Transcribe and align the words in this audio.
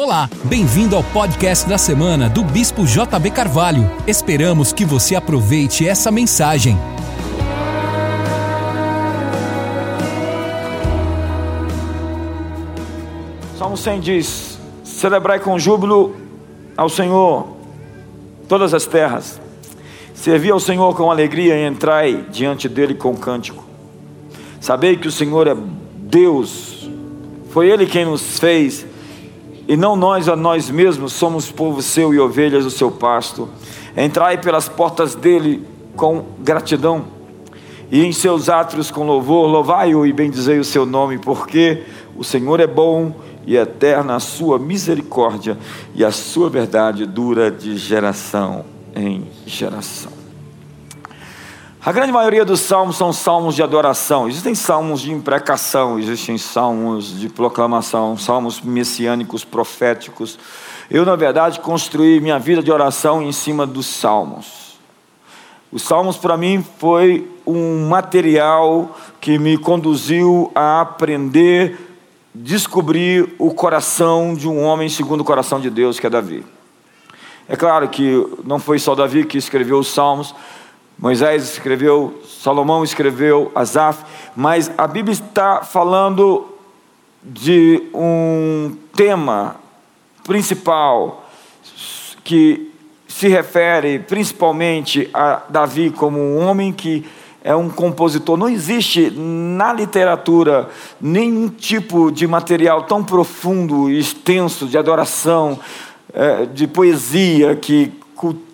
Olá, 0.00 0.30
bem-vindo 0.44 0.94
ao 0.94 1.02
podcast 1.02 1.68
da 1.68 1.76
semana 1.76 2.28
do 2.28 2.44
Bispo 2.44 2.84
JB 2.86 3.32
Carvalho. 3.32 3.90
Esperamos 4.06 4.72
que 4.72 4.84
você 4.84 5.16
aproveite 5.16 5.88
essa 5.88 6.08
mensagem. 6.12 6.78
Salmo 13.58 13.76
100 13.76 13.98
diz: 13.98 14.58
Celebrai 14.84 15.40
com 15.40 15.58
júbilo 15.58 16.14
ao 16.76 16.88
Senhor 16.88 17.56
todas 18.46 18.72
as 18.72 18.86
terras, 18.86 19.40
servi 20.14 20.48
ao 20.52 20.60
Senhor 20.60 20.94
com 20.94 21.10
alegria 21.10 21.56
e 21.56 21.66
entrai 21.66 22.24
diante 22.30 22.68
dele 22.68 22.94
com 22.94 23.16
cântico. 23.16 23.64
Sabei 24.60 24.96
que 24.96 25.08
o 25.08 25.12
Senhor 25.12 25.48
é 25.48 25.56
Deus, 25.96 26.88
foi 27.50 27.68
Ele 27.68 27.84
quem 27.84 28.04
nos 28.04 28.38
fez 28.38 28.86
e 29.68 29.76
não 29.76 29.94
nós 29.94 30.30
a 30.30 30.34
nós 30.34 30.70
mesmos 30.70 31.12
somos 31.12 31.52
povo 31.52 31.82
seu 31.82 32.14
e 32.14 32.18
ovelhas 32.18 32.64
do 32.64 32.70
seu 32.70 32.90
pasto. 32.90 33.50
Entrai 33.94 34.38
pelas 34.38 34.66
portas 34.66 35.14
dele 35.14 35.62
com 35.94 36.24
gratidão 36.40 37.04
e 37.90 38.02
em 38.02 38.12
seus 38.12 38.48
átrios 38.48 38.90
com 38.90 39.04
louvor, 39.04 39.46
louvai-o 39.46 40.06
e 40.06 40.12
bendizei 40.12 40.58
o 40.58 40.64
seu 40.64 40.86
nome, 40.86 41.18
porque 41.18 41.82
o 42.16 42.24
Senhor 42.24 42.60
é 42.60 42.66
bom 42.66 43.14
e 43.46 43.56
eterna 43.56 44.16
a 44.16 44.20
sua 44.20 44.58
misericórdia 44.58 45.58
e 45.94 46.02
a 46.04 46.10
sua 46.10 46.48
verdade 46.48 47.04
dura 47.04 47.50
de 47.50 47.76
geração 47.76 48.64
em 48.94 49.24
geração. 49.46 50.17
A 51.88 51.92
grande 51.92 52.12
maioria 52.12 52.44
dos 52.44 52.60
salmos 52.60 52.98
são 52.98 53.14
salmos 53.14 53.54
de 53.54 53.62
adoração. 53.62 54.28
Existem 54.28 54.54
salmos 54.54 55.00
de 55.00 55.10
imprecação, 55.10 55.98
existem 55.98 56.36
salmos 56.36 57.18
de 57.18 57.30
proclamação, 57.30 58.14
salmos 58.14 58.60
messiânicos, 58.60 59.42
proféticos. 59.42 60.38
Eu, 60.90 61.06
na 61.06 61.16
verdade, 61.16 61.60
construí 61.60 62.20
minha 62.20 62.38
vida 62.38 62.62
de 62.62 62.70
oração 62.70 63.22
em 63.22 63.32
cima 63.32 63.66
dos 63.66 63.86
salmos. 63.86 64.78
Os 65.72 65.80
salmos, 65.80 66.18
para 66.18 66.36
mim, 66.36 66.62
foi 66.76 67.26
um 67.46 67.88
material 67.88 68.94
que 69.18 69.38
me 69.38 69.56
conduziu 69.56 70.52
a 70.54 70.82
aprender, 70.82 71.96
descobrir 72.34 73.34
o 73.38 73.54
coração 73.54 74.34
de 74.34 74.46
um 74.46 74.62
homem 74.62 74.90
segundo 74.90 75.22
o 75.22 75.24
coração 75.24 75.58
de 75.58 75.70
Deus, 75.70 75.98
que 75.98 76.06
é 76.06 76.10
Davi. 76.10 76.44
É 77.48 77.56
claro 77.56 77.88
que 77.88 78.12
não 78.44 78.58
foi 78.58 78.78
só 78.78 78.94
Davi 78.94 79.24
que 79.24 79.38
escreveu 79.38 79.78
os 79.78 79.88
salmos, 79.88 80.34
Moisés 80.98 81.44
escreveu, 81.52 82.20
Salomão 82.42 82.82
escreveu, 82.82 83.52
Asaf, 83.54 84.02
mas 84.34 84.68
a 84.76 84.84
Bíblia 84.84 85.12
está 85.12 85.62
falando 85.62 86.48
de 87.22 87.84
um 87.94 88.76
tema 88.96 89.56
principal 90.24 91.24
que 92.24 92.72
se 93.06 93.28
refere 93.28 94.00
principalmente 94.00 95.08
a 95.14 95.42
Davi 95.48 95.90
como 95.90 96.18
um 96.18 96.44
homem 96.44 96.72
que 96.72 97.06
é 97.44 97.54
um 97.54 97.70
compositor. 97.70 98.36
Não 98.36 98.48
existe 98.48 99.08
na 99.10 99.72
literatura 99.72 100.68
nenhum 101.00 101.48
tipo 101.48 102.10
de 102.10 102.26
material 102.26 102.82
tão 102.82 103.04
profundo 103.04 103.88
e 103.88 104.00
extenso 104.00 104.66
de 104.66 104.76
adoração, 104.76 105.60
eh, 106.12 106.46
de 106.52 106.66
poesia 106.66 107.54
que 107.54 107.92
cultua, 108.16 108.47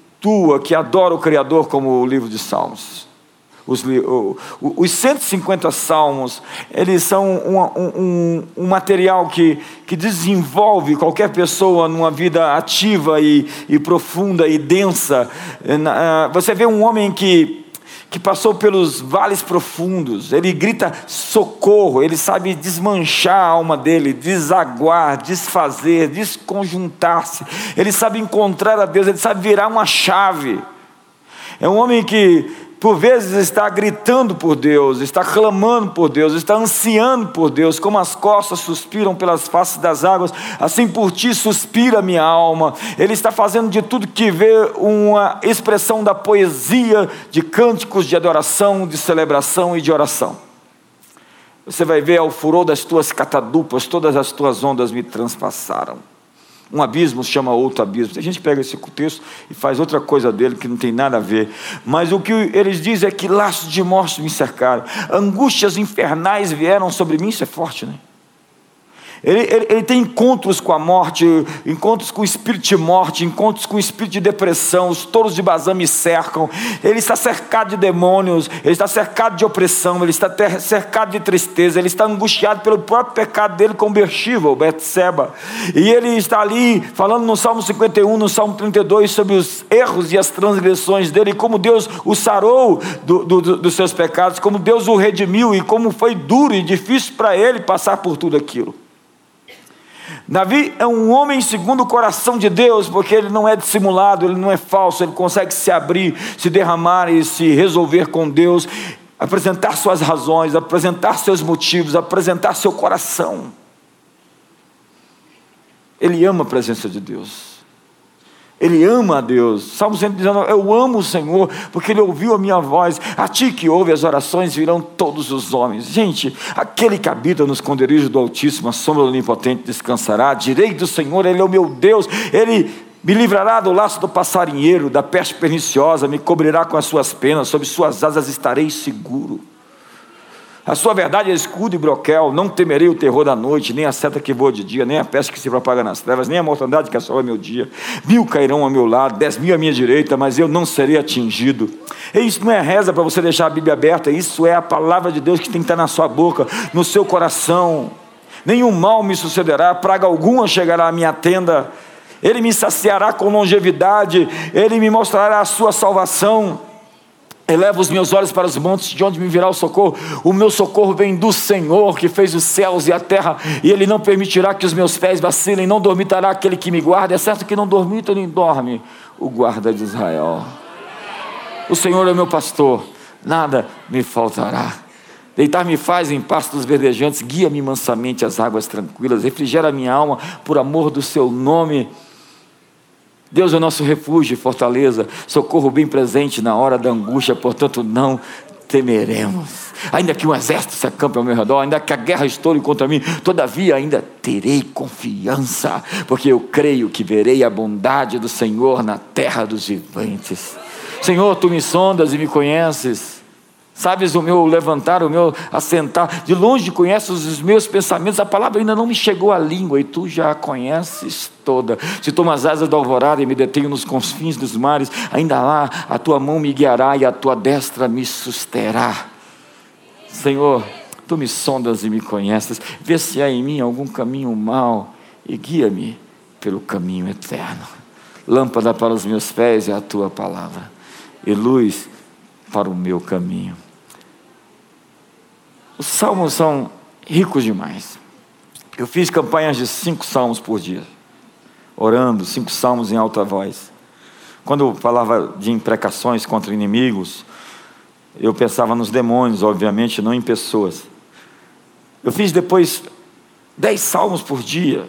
que 0.61 0.75
adora 0.75 1.15
o 1.15 1.19
Criador, 1.19 1.69
como 1.69 2.01
o 2.01 2.07
livro 2.07 2.29
de 2.29 2.39
Salmos. 2.39 3.05
Os, 3.67 3.83
os 4.61 4.91
150 4.91 5.71
salmos, 5.71 6.43
eles 6.71 7.03
são 7.03 7.25
um, 7.25 7.59
um, 7.81 8.45
um, 8.59 8.67
material 8.67 9.29
que, 9.29 9.59
que 9.87 9.97
desenvolve 9.97 10.97
qualquer 10.97 11.31
pessoa 11.31 11.89
numa 11.89 12.11
vida 12.11 12.57
ativa 12.57 13.23
e, 13.23 13.49
e 13.67 13.79
profunda 13.79 14.47
e 14.47 14.59
densa. 14.59 15.31
Você 16.35 16.55
vê 16.55 16.67
um 16.67 16.85
homem 16.85 17.11
que 17.11 17.64
que 18.15 18.19
passou 18.21 18.55
pelos 18.55 19.01
vales 19.01 19.43
profundos, 19.43 20.33
ele 20.33 20.53
grita 20.53 20.93
socorro, 21.05 22.01
ele 22.01 22.17
sabe 22.17 22.55
desmanchar 22.55 23.35
a 23.35 23.49
alma 23.49 23.77
dele, 23.77 24.13
desaguar, 24.13 25.21
desfazer, 25.21 26.07
desconjuntar-se, 26.11 27.45
ele 27.77 27.91
sabe 27.91 28.21
encontrar 28.21 28.79
a 28.79 28.87
Deus, 28.87 29.09
ele 29.09 29.19
sabe 29.19 29.41
virar 29.41 29.67
uma 29.67 29.85
chave. 29.85 30.63
É 31.61 31.69
um 31.69 31.77
homem 31.77 32.05
que 32.05 32.64
por 32.85 32.99
vezes 32.99 33.33
está 33.33 33.67
gritando 33.71 34.35
por 34.35 34.55
Deus, 34.55 35.01
está 35.01 35.25
clamando 35.25 35.93
por 35.93 36.11
Deus, 36.11 36.35
está 36.35 36.55
ansiando 36.55 37.29
por 37.29 37.49
Deus, 37.49 37.79
como 37.79 37.99
as 37.99 38.15
costas 38.15 38.59
suspiram 38.59 39.15
pelas 39.15 39.49
faces 39.49 39.79
das 39.79 40.05
águas, 40.05 40.31
assim 40.61 40.87
por 40.87 41.11
ti 41.11 41.35
suspira 41.35 42.03
minha 42.03 42.23
alma. 42.23 42.75
Ele 42.99 43.15
está 43.15 43.33
fazendo 43.33 43.71
de 43.71 43.81
tudo 43.81 44.07
que 44.07 44.31
vê 44.31 44.71
uma 44.77 45.41
expressão 45.43 46.05
da 46.05 46.15
poesia, 46.15 47.09
de 47.31 47.41
cânticos 47.41 48.05
de 48.05 48.17
adoração, 48.17 48.87
de 48.87 48.99
celebração 48.99 49.75
e 49.75 49.81
de 49.81 49.91
oração. 49.91 50.37
Você 51.65 51.87
vai 51.87 52.03
ver 52.03 52.19
ao 52.19 52.31
furor 52.31 52.67
das 52.67 52.85
tuas 52.85 53.11
catadupas, 53.13 53.87
todas 53.87 54.15
as 54.15 54.31
tuas 54.31 54.63
ondas 54.63 54.93
me 54.93 55.03
transpassaram. 55.03 55.97
Um 56.75 56.83
abismo 56.83 57.23
chama 57.23 57.53
outro 57.53 57.85
abismo. 57.85 58.15
Tem 58.15 58.23
gente 58.23 58.41
pega 58.41 58.61
esse 58.61 58.77
texto 58.77 59.23
e 59.49 59.55
faz 59.55 59.79
outra 59.79 60.01
coisa 60.01 60.33
dele 60.33 60.57
que 60.57 60.67
não 60.67 60.77
tem 60.77 60.91
nada 60.91 61.19
a 61.19 61.21
ver. 61.21 61.49
Mas 61.87 62.11
o 62.11 62.19
que 62.19 62.33
eles 62.33 62.81
dizem 62.81 63.09
é 63.09 63.13
que 63.13 63.29
laços 63.29 63.71
de 63.71 63.81
morte 63.85 64.21
me 64.21 64.29
cercaram, 64.29 64.83
angústias 65.09 65.77
infernais 65.77 66.51
vieram 66.51 66.91
sobre 66.91 67.17
mim. 67.17 67.29
Isso 67.29 67.45
é 67.45 67.47
forte, 67.47 67.87
né? 67.87 67.95
Ele, 69.25 69.41
ele, 69.41 69.67
ele, 69.71 69.83
tem 69.83 70.01
encontros 70.01 70.61
com 70.61 70.73
a 70.73 70.79
morte, 70.79 71.25
encontros 71.65 72.11
com 72.11 72.21
o 72.21 72.25
espírito 72.25 72.63
de 72.63 72.77
morte, 72.77 73.25
encontros 73.25 73.65
com 73.65 73.77
o 73.77 73.81
espírito 73.81 74.13
de 74.13 74.21
depressão. 74.21 74.91
Os 74.91 75.07
touros 75.07 75.35
de 75.35 75.41
Bazã 75.41 75.73
me 75.73 75.87
cercam. 75.87 76.49
Ele 76.83 76.99
está 76.99 77.17
cercado 77.17 77.71
de 77.71 77.77
demônios, 77.77 78.51
ele 78.63 78.73
está 78.73 78.87
cercado 78.87 79.37
de 79.37 79.45
opressão, 79.45 80.03
ele 80.03 80.11
está 80.11 80.31
cercado 80.61 81.13
de 81.13 81.21
tristeza, 81.21 81.79
ele 81.79 81.89
está 81.89 82.05
angustiado 82.05 82.61
pelo 82.61 82.79
próprio 82.79 83.15
pecado 83.15 83.57
dele 83.57 83.75
com 83.75 83.91
Bershiva, 83.91 84.49
o 84.49 84.57
Betseba. 84.57 85.33
E 85.75 85.89
ele 85.89 86.11
está 86.17 86.41
ali 86.41 86.83
falando 86.95 87.25
no 87.25 87.37
Salmo 87.37 87.63
51, 87.63 88.17
no 88.17 88.29
Salmo 88.29 88.55
32, 88.55 89.11
sobre 89.11 89.35
os 89.35 89.65
erros 89.71 90.13
e 90.13 90.19
as 90.19 90.29
transgressões 90.29 91.11
dele, 91.11 91.33
como 91.33 91.59
Deus 91.59 91.89
o 92.05 92.15
sarou 92.15 92.81
do, 93.05 93.25
do, 93.25 93.41
do, 93.41 93.57
dos 93.57 93.75
seus 93.75 93.93
pecados, 93.93 94.39
como 94.39 94.59
Deus 94.59 94.87
o 94.87 94.97
redimiu 94.97 95.55
e 95.55 95.61
como 95.61 95.91
foi 95.91 96.15
duro 96.15 96.55
e 96.55 96.63
difícil 96.63 97.15
para 97.17 97.37
ele 97.37 97.61
passar 97.61 97.97
por 97.99 98.17
tudo 98.17 98.37
aquilo. 98.37 98.84
Davi 100.35 100.75
é 100.81 100.85
um 100.85 101.13
homem 101.13 101.41
segundo 101.41 101.85
o 101.85 101.87
coração 101.87 102.37
de 102.37 102.51
Deus, 102.51 102.89
porque 102.89 103.15
ele 103.15 103.29
não 103.29 103.47
é 103.47 103.55
dissimulado, 103.55 104.27
ele 104.27 104.35
não 104.35 104.51
é 104.51 104.57
falso, 104.57 105.05
ele 105.05 105.13
consegue 105.13 105.55
se 105.55 105.71
abrir, 105.71 106.13
se 106.37 106.51
derramar 106.51 107.09
e 107.09 107.25
se 107.25 107.55
resolver 107.55 108.09
com 108.09 108.29
Deus, 108.29 108.67
apresentar 109.17 109.77
suas 109.77 110.01
razões, 110.01 110.57
apresentar 110.57 111.21
seus 111.21 111.41
motivos, 111.41 111.95
apresentar 111.95 112.55
seu 112.55 112.73
coração. 112.73 113.53
Ele 116.01 116.25
ama 116.25 116.43
a 116.43 116.47
presença 116.49 116.89
de 116.89 116.99
Deus. 116.99 117.54
Ele 118.65 118.83
ama 118.83 119.19
a 119.19 119.21
Deus. 119.21 119.63
Salmo 119.77 119.95
119, 119.95 120.51
eu 120.51 120.73
amo 120.73 120.97
o 120.97 121.03
Senhor, 121.03 121.51
porque 121.71 121.93
Ele 121.93 122.01
ouviu 122.01 122.33
a 122.33 122.39
minha 122.39 122.59
voz. 122.61 122.99
A 123.15 123.29
ti 123.29 123.53
que 123.53 123.69
ouve 123.69 123.93
as 123.93 124.05
orações 124.05 124.55
virão 124.55 124.81
todos 124.81 125.31
os 125.31 125.53
homens. 125.53 125.85
Gente, 125.85 126.35
aquele 126.57 126.97
que 126.97 127.07
habita 127.07 127.45
no 127.45 127.53
esconderijo 127.53 128.09
do 128.09 128.19
Altíssimo, 128.19 128.71
a 128.71 128.73
sombra 128.73 129.03
do 129.03 129.11
Onipotente 129.11 129.65
descansará. 129.67 130.33
Direi 130.33 130.73
do 130.73 130.87
Senhor, 130.87 131.27
Ele 131.27 131.43
é 131.43 131.45
o 131.45 131.49
meu 131.49 131.69
Deus. 131.69 132.09
Ele 132.33 132.73
me 133.03 133.13
livrará 133.13 133.61
do 133.61 133.71
laço 133.71 134.01
do 134.01 134.09
passarinheiro, 134.09 134.89
da 134.89 135.03
peste 135.03 135.35
perniciosa, 135.35 136.09
me 136.09 136.19
cobrirá 136.19 136.65
com 136.65 136.79
as 136.79 136.87
suas 136.87 137.13
penas, 137.13 137.49
sob 137.49 137.67
suas 137.67 138.03
asas 138.03 138.29
estarei 138.29 138.71
seguro. 138.71 139.41
A 140.67 140.75
sua 140.75 140.95
verdade 140.95 141.31
é 141.31 141.35
escudo 141.35 141.75
e 141.75 141.79
broquel, 141.79 142.33
não 142.33 142.49
temerei 142.49 142.89
o 142.89 142.95
terror 142.95 143.23
da 143.23 143.37
noite, 143.37 143.75
nem 143.75 143.85
a 143.85 143.93
seta 143.93 144.19
que 144.19 144.33
voa 144.33 144.51
de 144.51 144.65
dia, 144.65 144.87
nem 144.87 144.99
a 144.99 145.05
peste 145.05 145.31
que 145.31 145.39
se 145.39 145.51
propaga 145.51 145.85
nas 145.85 146.01
trevas, 146.01 146.27
nem 146.27 146.39
a 146.39 146.43
mortandade 146.43 146.91
que 146.91 146.97
assola 146.97 147.23
meu 147.23 147.37
dia. 147.37 147.69
Mil 148.07 148.25
cairão 148.25 148.65
ao 148.65 148.71
meu 148.71 148.87
lado, 148.87 149.19
dez 149.19 149.37
mil 149.37 149.55
à 149.55 149.59
minha 149.59 149.75
direita, 149.75 150.17
mas 150.17 150.39
eu 150.39 150.49
não 150.49 150.65
serei 150.65 150.97
atingido. 150.97 151.69
E 152.15 152.21
isso 152.21 152.43
não 152.43 152.51
é 152.51 152.63
reza 152.63 152.95
para 152.95 153.03
você 153.03 153.21
deixar 153.21 153.45
a 153.45 153.51
Bíblia 153.51 153.75
aberta, 153.75 154.11
isso 154.11 154.47
é 154.47 154.55
a 154.55 154.63
palavra 154.63 155.13
de 155.13 155.21
Deus 155.21 155.39
que 155.39 155.51
tem 155.51 155.61
que 155.61 155.65
estar 155.65 155.77
na 155.77 155.87
sua 155.87 156.09
boca, 156.09 156.47
no 156.73 156.83
seu 156.83 157.05
coração. 157.05 157.91
Nenhum 158.47 158.71
mal 158.71 159.03
me 159.03 159.15
sucederá, 159.15 159.75
praga 159.75 160.07
alguma 160.07 160.49
chegará 160.49 160.89
à 160.89 160.93
minha 160.93 161.13
tenda. 161.13 161.71
Ele 162.23 162.41
me 162.41 162.55
saciará 162.55 163.13
com 163.13 163.29
longevidade, 163.29 164.27
ele 164.55 164.81
me 164.81 164.89
mostrará 164.89 165.41
a 165.41 165.45
sua 165.45 165.73
salvação. 165.73 166.59
Eleva 167.55 167.81
os 167.81 167.89
meus 167.89 168.13
olhos 168.13 168.33
para 168.33 168.47
os 168.47 168.57
montes, 168.57 168.89
de 168.89 169.05
onde 169.05 169.21
me 169.21 169.29
virá 169.29 169.49
o 169.49 169.55
socorro. 169.55 169.97
O 170.25 170.33
meu 170.33 170.51
socorro 170.51 170.95
vem 170.95 171.15
do 171.15 171.33
Senhor, 171.33 171.97
que 171.97 172.09
fez 172.09 172.35
os 172.35 172.43
céus 172.43 172.89
e 172.89 172.93
a 172.93 172.99
terra, 172.99 173.37
e 173.63 173.71
Ele 173.71 173.87
não 173.87 174.01
permitirá 174.01 174.53
que 174.53 174.67
os 174.67 174.73
meus 174.73 174.99
pés 174.99 175.21
vacilem, 175.21 175.67
não 175.67 175.81
dormitará 175.81 176.31
aquele 176.31 176.57
que 176.57 176.71
me 176.71 176.81
guarda. 176.81 177.15
É 177.15 177.19
certo 177.19 177.47
que 177.47 177.55
não 177.55 177.67
dormita 177.67 178.15
nem 178.15 178.29
dorme 178.29 178.83
o 179.19 179.31
guarda 179.31 179.73
de 179.73 179.85
Israel. 179.85 180.45
O 181.71 181.77
Senhor 181.77 182.07
é 182.09 182.13
meu 182.13 182.27
pastor, 182.27 182.85
nada 183.25 183.67
me 183.89 184.03
faltará. 184.03 184.73
Deitar-me 185.37 185.77
faz 185.77 186.11
em 186.11 186.21
pastos 186.21 186.65
verdejantes, 186.65 187.23
guia-me 187.23 187.63
mansamente 187.63 188.25
às 188.25 188.39
águas 188.39 188.67
tranquilas, 188.67 189.25
refrigera 189.25 189.73
minha 189.73 189.93
alma 189.93 190.19
por 190.45 190.59
amor 190.59 190.91
do 190.91 191.03
seu 191.03 191.31
nome. 191.31 191.89
Deus 193.35 193.53
é 193.53 193.57
o 193.57 193.61
nosso 193.61 193.83
refúgio 193.83 194.35
e 194.35 194.37
fortaleza, 194.37 195.09
socorro 195.27 195.69
bem 195.69 195.89
presente 195.89 196.41
na 196.41 196.55
hora 196.55 196.79
da 196.79 196.91
angústia, 196.91 197.35
portanto 197.35 197.83
não 197.83 198.21
temeremos. 198.69 199.73
Ainda 199.91 200.15
que 200.15 200.25
um 200.25 200.33
exército 200.33 200.73
se 200.73 200.87
acampe 200.87 201.19
ao 201.19 201.25
meu 201.25 201.35
redor, 201.35 201.59
ainda 201.59 201.81
que 201.81 201.93
a 201.93 201.97
guerra 201.97 202.27
estoure 202.27 202.61
contra 202.61 202.87
mim, 202.87 203.01
todavia 203.25 203.75
ainda 203.75 204.05
terei 204.23 204.63
confiança, 204.63 205.83
porque 206.07 206.29
eu 206.29 206.39
creio 206.39 206.89
que 206.89 207.03
verei 207.03 207.43
a 207.43 207.51
bondade 207.51 208.21
do 208.21 208.29
Senhor 208.29 208.85
na 208.85 208.99
terra 208.99 209.45
dos 209.45 209.67
viventes. 209.67 210.57
Senhor, 211.03 211.35
tu 211.35 211.51
me 211.51 211.61
sondas 211.61 212.15
e 212.15 212.19
me 212.19 212.29
conheces. 212.29 213.14
Sabes 213.75 214.15
o 214.15 214.23
meu 214.23 214.47
levantar, 214.47 215.03
o 215.03 215.11
meu 215.11 215.35
assentar. 215.51 216.23
De 216.25 216.33
longe 216.33 216.71
conheces 216.71 217.11
os 217.11 217.43
meus 217.43 217.67
pensamentos. 217.67 218.21
A 218.21 218.25
palavra 218.25 218.61
ainda 218.61 218.75
não 218.75 218.87
me 218.87 218.95
chegou 218.95 219.33
à 219.33 219.39
língua 219.39 219.81
e 219.81 219.85
tu 219.85 220.09
já 220.09 220.31
a 220.31 220.35
conheces 220.35 221.31
toda. 221.45 221.77
Se 222.01 222.13
tomo 222.13 222.31
as 222.31 222.47
asas 222.47 222.69
da 222.69 222.77
alvorada 222.77 223.21
e 223.21 223.27
me 223.27 223.35
detenho 223.35 223.69
nos 223.69 223.85
confins 223.85 224.37
dos 224.37 224.57
mares, 224.57 224.91
ainda 225.11 225.43
lá 225.43 225.69
a 225.91 225.99
tua 225.99 226.21
mão 226.21 226.39
me 226.39 226.53
guiará 226.53 226.97
e 226.97 227.05
a 227.05 227.11
tua 227.11 227.35
destra 227.35 227.89
me 227.89 228.07
susterá. 228.07 229.07
Senhor, 230.07 230.63
tu 231.09 231.19
me 231.19 231.27
sondas 231.27 231.83
e 231.83 231.91
me 231.91 232.01
conheces. 232.01 232.61
Vê 232.81 232.97
se 232.97 233.21
há 233.21 233.29
em 233.29 233.43
mim 233.43 233.61
algum 233.61 233.89
caminho 233.89 234.35
mau 234.37 234.95
e 235.29 235.37
guia-me 235.37 235.99
pelo 236.41 236.61
caminho 236.61 237.09
eterno. 237.09 237.67
Lâmpada 238.27 238.73
para 238.73 238.95
os 238.95 239.05
meus 239.05 239.33
pés 239.33 239.69
é 239.69 239.73
a 239.73 239.81
tua 239.81 240.09
palavra 240.09 240.71
e 241.27 241.35
luz 241.35 241.89
para 242.53 242.71
o 242.71 242.75
meu 242.75 243.01
caminho. 243.01 243.64
Os 245.77 245.87
salmos 245.87 246.35
são 246.35 246.71
ricos 247.07 247.43
demais. 247.43 247.99
Eu 248.79 248.87
fiz 248.87 249.11
campanhas 249.11 249.57
de 249.57 249.67
cinco 249.67 250.07
salmos 250.07 250.39
por 250.39 250.61
dia, 250.61 250.83
orando, 251.77 252.25
cinco 252.25 252.51
salmos 252.51 252.93
em 252.93 252.97
alta 252.97 253.25
voz. 253.25 253.73
Quando 254.45 254.69
eu 254.69 254.75
falava 254.75 255.35
de 255.39 255.51
imprecações 255.51 256.25
contra 256.25 256.55
inimigos, 256.55 257.25
eu 258.21 258.33
pensava 258.33 258.75
nos 258.75 258.91
demônios, 258.91 259.43
obviamente, 259.43 260.01
não 260.01 260.15
em 260.15 260.21
pessoas. 260.21 260.85
Eu 262.03 262.13
fiz 262.13 262.31
depois 262.31 262.83
dez 263.57 263.81
salmos 263.81 264.23
por 264.23 264.43
dia, 264.43 264.89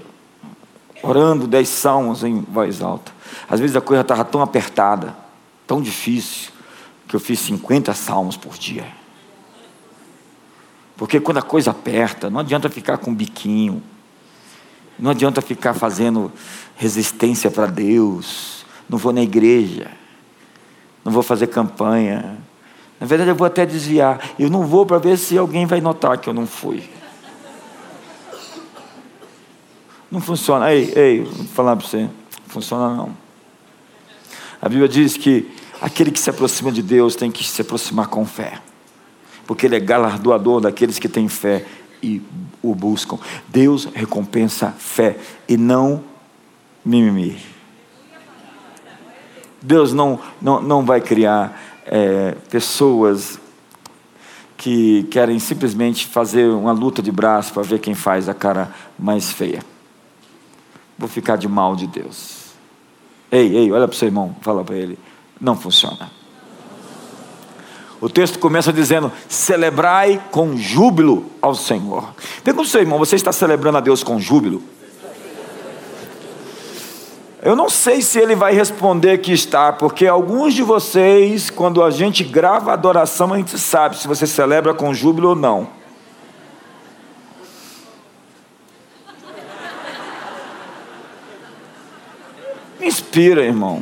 orando 1.02 1.48
dez 1.48 1.70
salmos 1.70 2.24
em 2.24 2.42
voz 2.42 2.82
alta. 2.82 3.12
Às 3.50 3.60
vezes 3.60 3.76
a 3.76 3.82
coisa 3.82 4.02
estava 4.02 4.24
tão 4.24 4.42
apertada, 4.42 5.16
tão 5.66 5.82
difícil, 5.82 6.52
que 7.08 7.16
eu 7.16 7.20
fiz 7.20 7.40
50 7.40 7.94
salmos 7.94 8.38
por 8.38 8.58
dia. 8.58 8.86
Porque 10.97 11.19
quando 11.19 11.38
a 11.38 11.42
coisa 11.42 11.71
aperta, 11.71 12.30
não 12.30 12.39
adianta 12.39 12.69
ficar 12.69 12.97
com 12.97 13.13
biquinho, 13.13 13.83
não 14.97 15.12
adianta 15.12 15.42
ficar 15.42 15.74
fazendo 15.74 16.31
resistência 16.75 17.51
para 17.51 17.65
Deus, 17.65 18.65
não 18.89 18.97
vou 18.97 19.12
na 19.12 19.21
igreja, 19.21 19.92
não 21.03 21.12
vou 21.12 21.21
fazer 21.21 21.47
campanha. 21.47 22.38
Na 23.00 23.06
verdade, 23.06 23.30
eu 23.30 23.36
vou 23.36 23.45
até 23.45 23.65
desviar. 23.65 24.21
Eu 24.39 24.50
não 24.50 24.65
vou 24.65 24.86
para 24.86 24.97
ver 24.97 25.18
se 25.18 25.38
alguém 25.38 25.65
vai 25.65 25.81
notar 25.81 26.18
que 26.18 26.30
eu 26.30 26.33
não 26.33 26.47
fui. 26.47 26.89
Não 30.09 30.21
funciona. 30.21 30.74
Ei, 30.74 30.94
ei, 30.95 31.21
vou 31.24 31.45
falar 31.48 31.75
para 31.75 31.86
você. 31.86 32.03
Não 32.03 32.09
funciona 32.48 32.95
não. 32.95 33.15
A 34.62 34.69
Bíblia 34.69 34.88
diz 34.88 35.18
que 35.18 35.51
aquele 35.81 36.09
que 36.09 36.19
se 36.19 36.30
aproxima 36.30 36.71
de 36.71 36.81
Deus 36.81 37.18
tem 37.18 37.30
que 37.30 37.44
se 37.44 37.62
aproximar 37.62 38.07
com 38.07 38.25
fé 38.25 38.62
porque 39.45 39.65
Ele 39.65 39.75
é 39.75 39.80
galardoador 39.80 40.62
daqueles 40.62 41.00
que 41.00 41.09
têm 41.09 41.27
fé 41.27 41.65
e 42.01 42.21
o 42.62 42.74
buscam. 42.74 43.18
Deus 43.47 43.86
recompensa 43.94 44.71
fé 44.77 45.18
e 45.47 45.57
não 45.57 46.03
mimimi. 46.83 47.38
Deus 49.62 49.94
não, 49.94 50.19
não, 50.42 50.62
não 50.62 50.86
vai 50.86 51.01
criar 51.01 51.59
é, 51.86 52.36
pessoas 52.50 53.39
que 54.57 55.03
querem 55.12 55.39
simplesmente 55.39 56.06
fazer 56.06 56.50
uma 56.50 56.71
luta 56.71 57.01
de 57.01 57.12
braço 57.12 57.53
para 57.53 57.63
ver 57.63 57.80
quem 57.80 57.94
faz 57.94 58.30
a 58.30 58.33
cara 58.33 58.74
mais 58.98 59.31
feia. 59.31 59.63
Vou 60.98 61.09
ficar 61.09 61.36
de 61.36 61.48
mal 61.48 61.75
de 61.75 61.88
Deus. 61.88 62.45
Ei, 63.31 63.56
ei, 63.56 63.71
olha 63.71 63.88
para 63.88 63.95
o 63.95 63.98
seu 63.98 64.07
irmão, 64.07 64.36
fala 64.41 64.63
para 64.63 64.75
ele. 64.75 64.98
Não 65.41 65.56
funciona. 65.56 66.09
O 68.06 68.10
texto 68.10 68.38
começa 68.38 68.72
dizendo: 68.72 69.12
celebrai 69.28 70.22
com 70.30 70.56
júbilo 70.56 71.25
ao 71.42 71.56
Senhor. 71.56 72.13
Pergunta 72.44 72.69
seu 72.69 72.80
irmão: 72.80 73.00
você 73.00 73.16
está 73.16 73.31
celebrando 73.31 73.80
a 73.80 73.81
Deus 73.81 74.04
com 74.04 74.19
júbilo? 74.19 74.62
Eu 77.42 77.56
não 77.56 77.68
sei 77.68 78.04
se 78.04 78.19
ele 78.19 78.36
vai 78.36 78.54
responder 78.54 79.18
que 79.18 79.34
está, 79.34 79.74
porque 79.74 80.06
alguns 80.06 80.54
de 80.54 80.62
vocês, 80.62 81.50
quando 81.50 81.81
a 81.84 81.90
gente 81.90 82.24
grava 82.24 82.72
adoração, 82.72 83.34
a 83.34 83.38
gente 83.38 83.57
sabe 83.57 83.98
se 83.98 84.08
você 84.08 84.28
celebra 84.28 84.72
com 84.72 84.94
júbilo 84.94 85.30
ou 85.30 85.36
não. 85.36 85.68
Inspira, 92.80 93.44
irmão. 93.44 93.81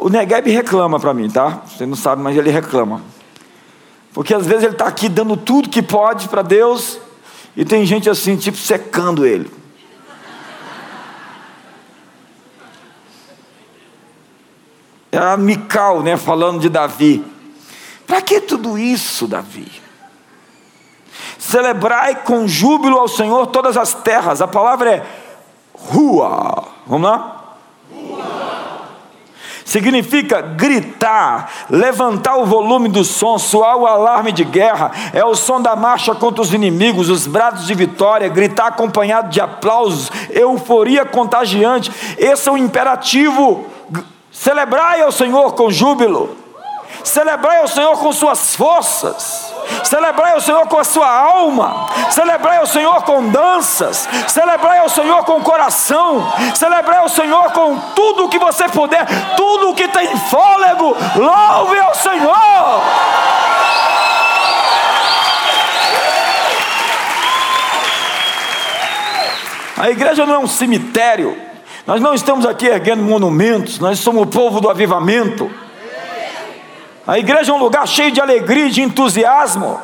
O 0.00 0.08
Negueb 0.08 0.50
reclama 0.50 1.00
para 1.00 1.12
mim, 1.12 1.28
tá? 1.28 1.62
Você 1.66 1.84
não 1.84 1.96
sabe, 1.96 2.22
mas 2.22 2.36
ele 2.36 2.50
reclama. 2.50 3.02
Porque 4.12 4.32
às 4.32 4.46
vezes 4.46 4.62
ele 4.62 4.74
está 4.74 4.86
aqui 4.86 5.08
dando 5.08 5.36
tudo 5.36 5.68
que 5.68 5.82
pode 5.82 6.28
para 6.28 6.42
Deus, 6.42 7.00
e 7.56 7.64
tem 7.64 7.84
gente 7.84 8.08
assim, 8.08 8.36
tipo, 8.36 8.56
secando 8.56 9.26
ele. 9.26 9.50
É 15.10 15.18
a 15.18 15.36
Mical, 15.36 16.02
né, 16.02 16.16
falando 16.16 16.60
de 16.60 16.68
Davi. 16.68 17.24
Para 18.06 18.20
que 18.20 18.40
tudo 18.40 18.78
isso, 18.78 19.26
Davi? 19.26 19.70
Celebrai 21.38 22.22
com 22.22 22.48
júbilo 22.48 22.98
ao 22.98 23.06
Senhor 23.06 23.46
todas 23.48 23.76
as 23.76 23.94
terras. 23.94 24.40
A 24.40 24.48
palavra 24.48 24.96
é 24.96 25.06
rua. 25.72 26.64
Vamos 26.86 27.08
lá? 27.08 27.43
Significa 29.64 30.40
gritar, 30.40 31.50
levantar 31.70 32.36
o 32.36 32.44
volume 32.44 32.88
do 32.88 33.02
som, 33.04 33.38
soar 33.38 33.76
o 33.76 33.86
alarme 33.86 34.30
de 34.30 34.44
guerra, 34.44 34.90
é 35.12 35.24
o 35.24 35.34
som 35.34 35.60
da 35.60 35.74
marcha 35.74 36.14
contra 36.14 36.42
os 36.42 36.52
inimigos, 36.52 37.08
os 37.08 37.26
brados 37.26 37.66
de 37.66 37.74
vitória, 37.74 38.28
gritar 38.28 38.66
acompanhado 38.66 39.30
de 39.30 39.40
aplausos, 39.40 40.10
euforia 40.30 41.04
contagiante. 41.04 41.90
Esse 42.18 42.48
é 42.48 42.52
o 42.52 42.58
imperativo. 42.58 43.66
Celebrai 44.30 45.00
ao 45.00 45.12
Senhor 45.12 45.54
com 45.54 45.70
júbilo, 45.70 46.36
celebrai 47.04 47.60
ao 47.60 47.68
Senhor 47.68 47.96
com 47.98 48.12
suas 48.12 48.56
forças. 48.56 49.53
Celebrai 49.84 50.36
o 50.36 50.40
Senhor 50.40 50.66
com 50.66 50.78
a 50.78 50.84
sua 50.84 51.08
alma, 51.08 51.86
celebrai 52.10 52.62
o 52.62 52.66
Senhor 52.66 53.02
com 53.02 53.28
danças, 53.28 54.08
celebrai 54.28 54.84
o 54.84 54.88
Senhor 54.88 55.24
com 55.24 55.40
coração, 55.42 56.32
celebrai 56.54 57.04
o 57.04 57.08
Senhor 57.08 57.52
com 57.52 57.78
tudo 57.94 58.24
o 58.24 58.28
que 58.28 58.38
você 58.38 58.68
puder, 58.68 59.06
tudo 59.36 59.70
o 59.70 59.74
que 59.74 59.88
tem 59.88 60.16
fôlego, 60.16 60.96
louve 61.16 61.78
ao 61.78 61.94
Senhor. 61.94 62.82
A 69.76 69.90
igreja 69.90 70.24
não 70.24 70.34
é 70.34 70.38
um 70.38 70.46
cemitério, 70.46 71.36
nós 71.86 72.00
não 72.00 72.14
estamos 72.14 72.46
aqui 72.46 72.66
erguendo 72.66 73.02
monumentos, 73.02 73.78
nós 73.78 73.98
somos 73.98 74.22
o 74.22 74.26
povo 74.26 74.60
do 74.60 74.70
avivamento. 74.70 75.50
A 77.06 77.18
igreja 77.18 77.52
é 77.52 77.54
um 77.54 77.58
lugar 77.58 77.86
cheio 77.86 78.10
de 78.10 78.20
alegria 78.20 78.70
de 78.70 78.82
entusiasmo. 78.82 79.78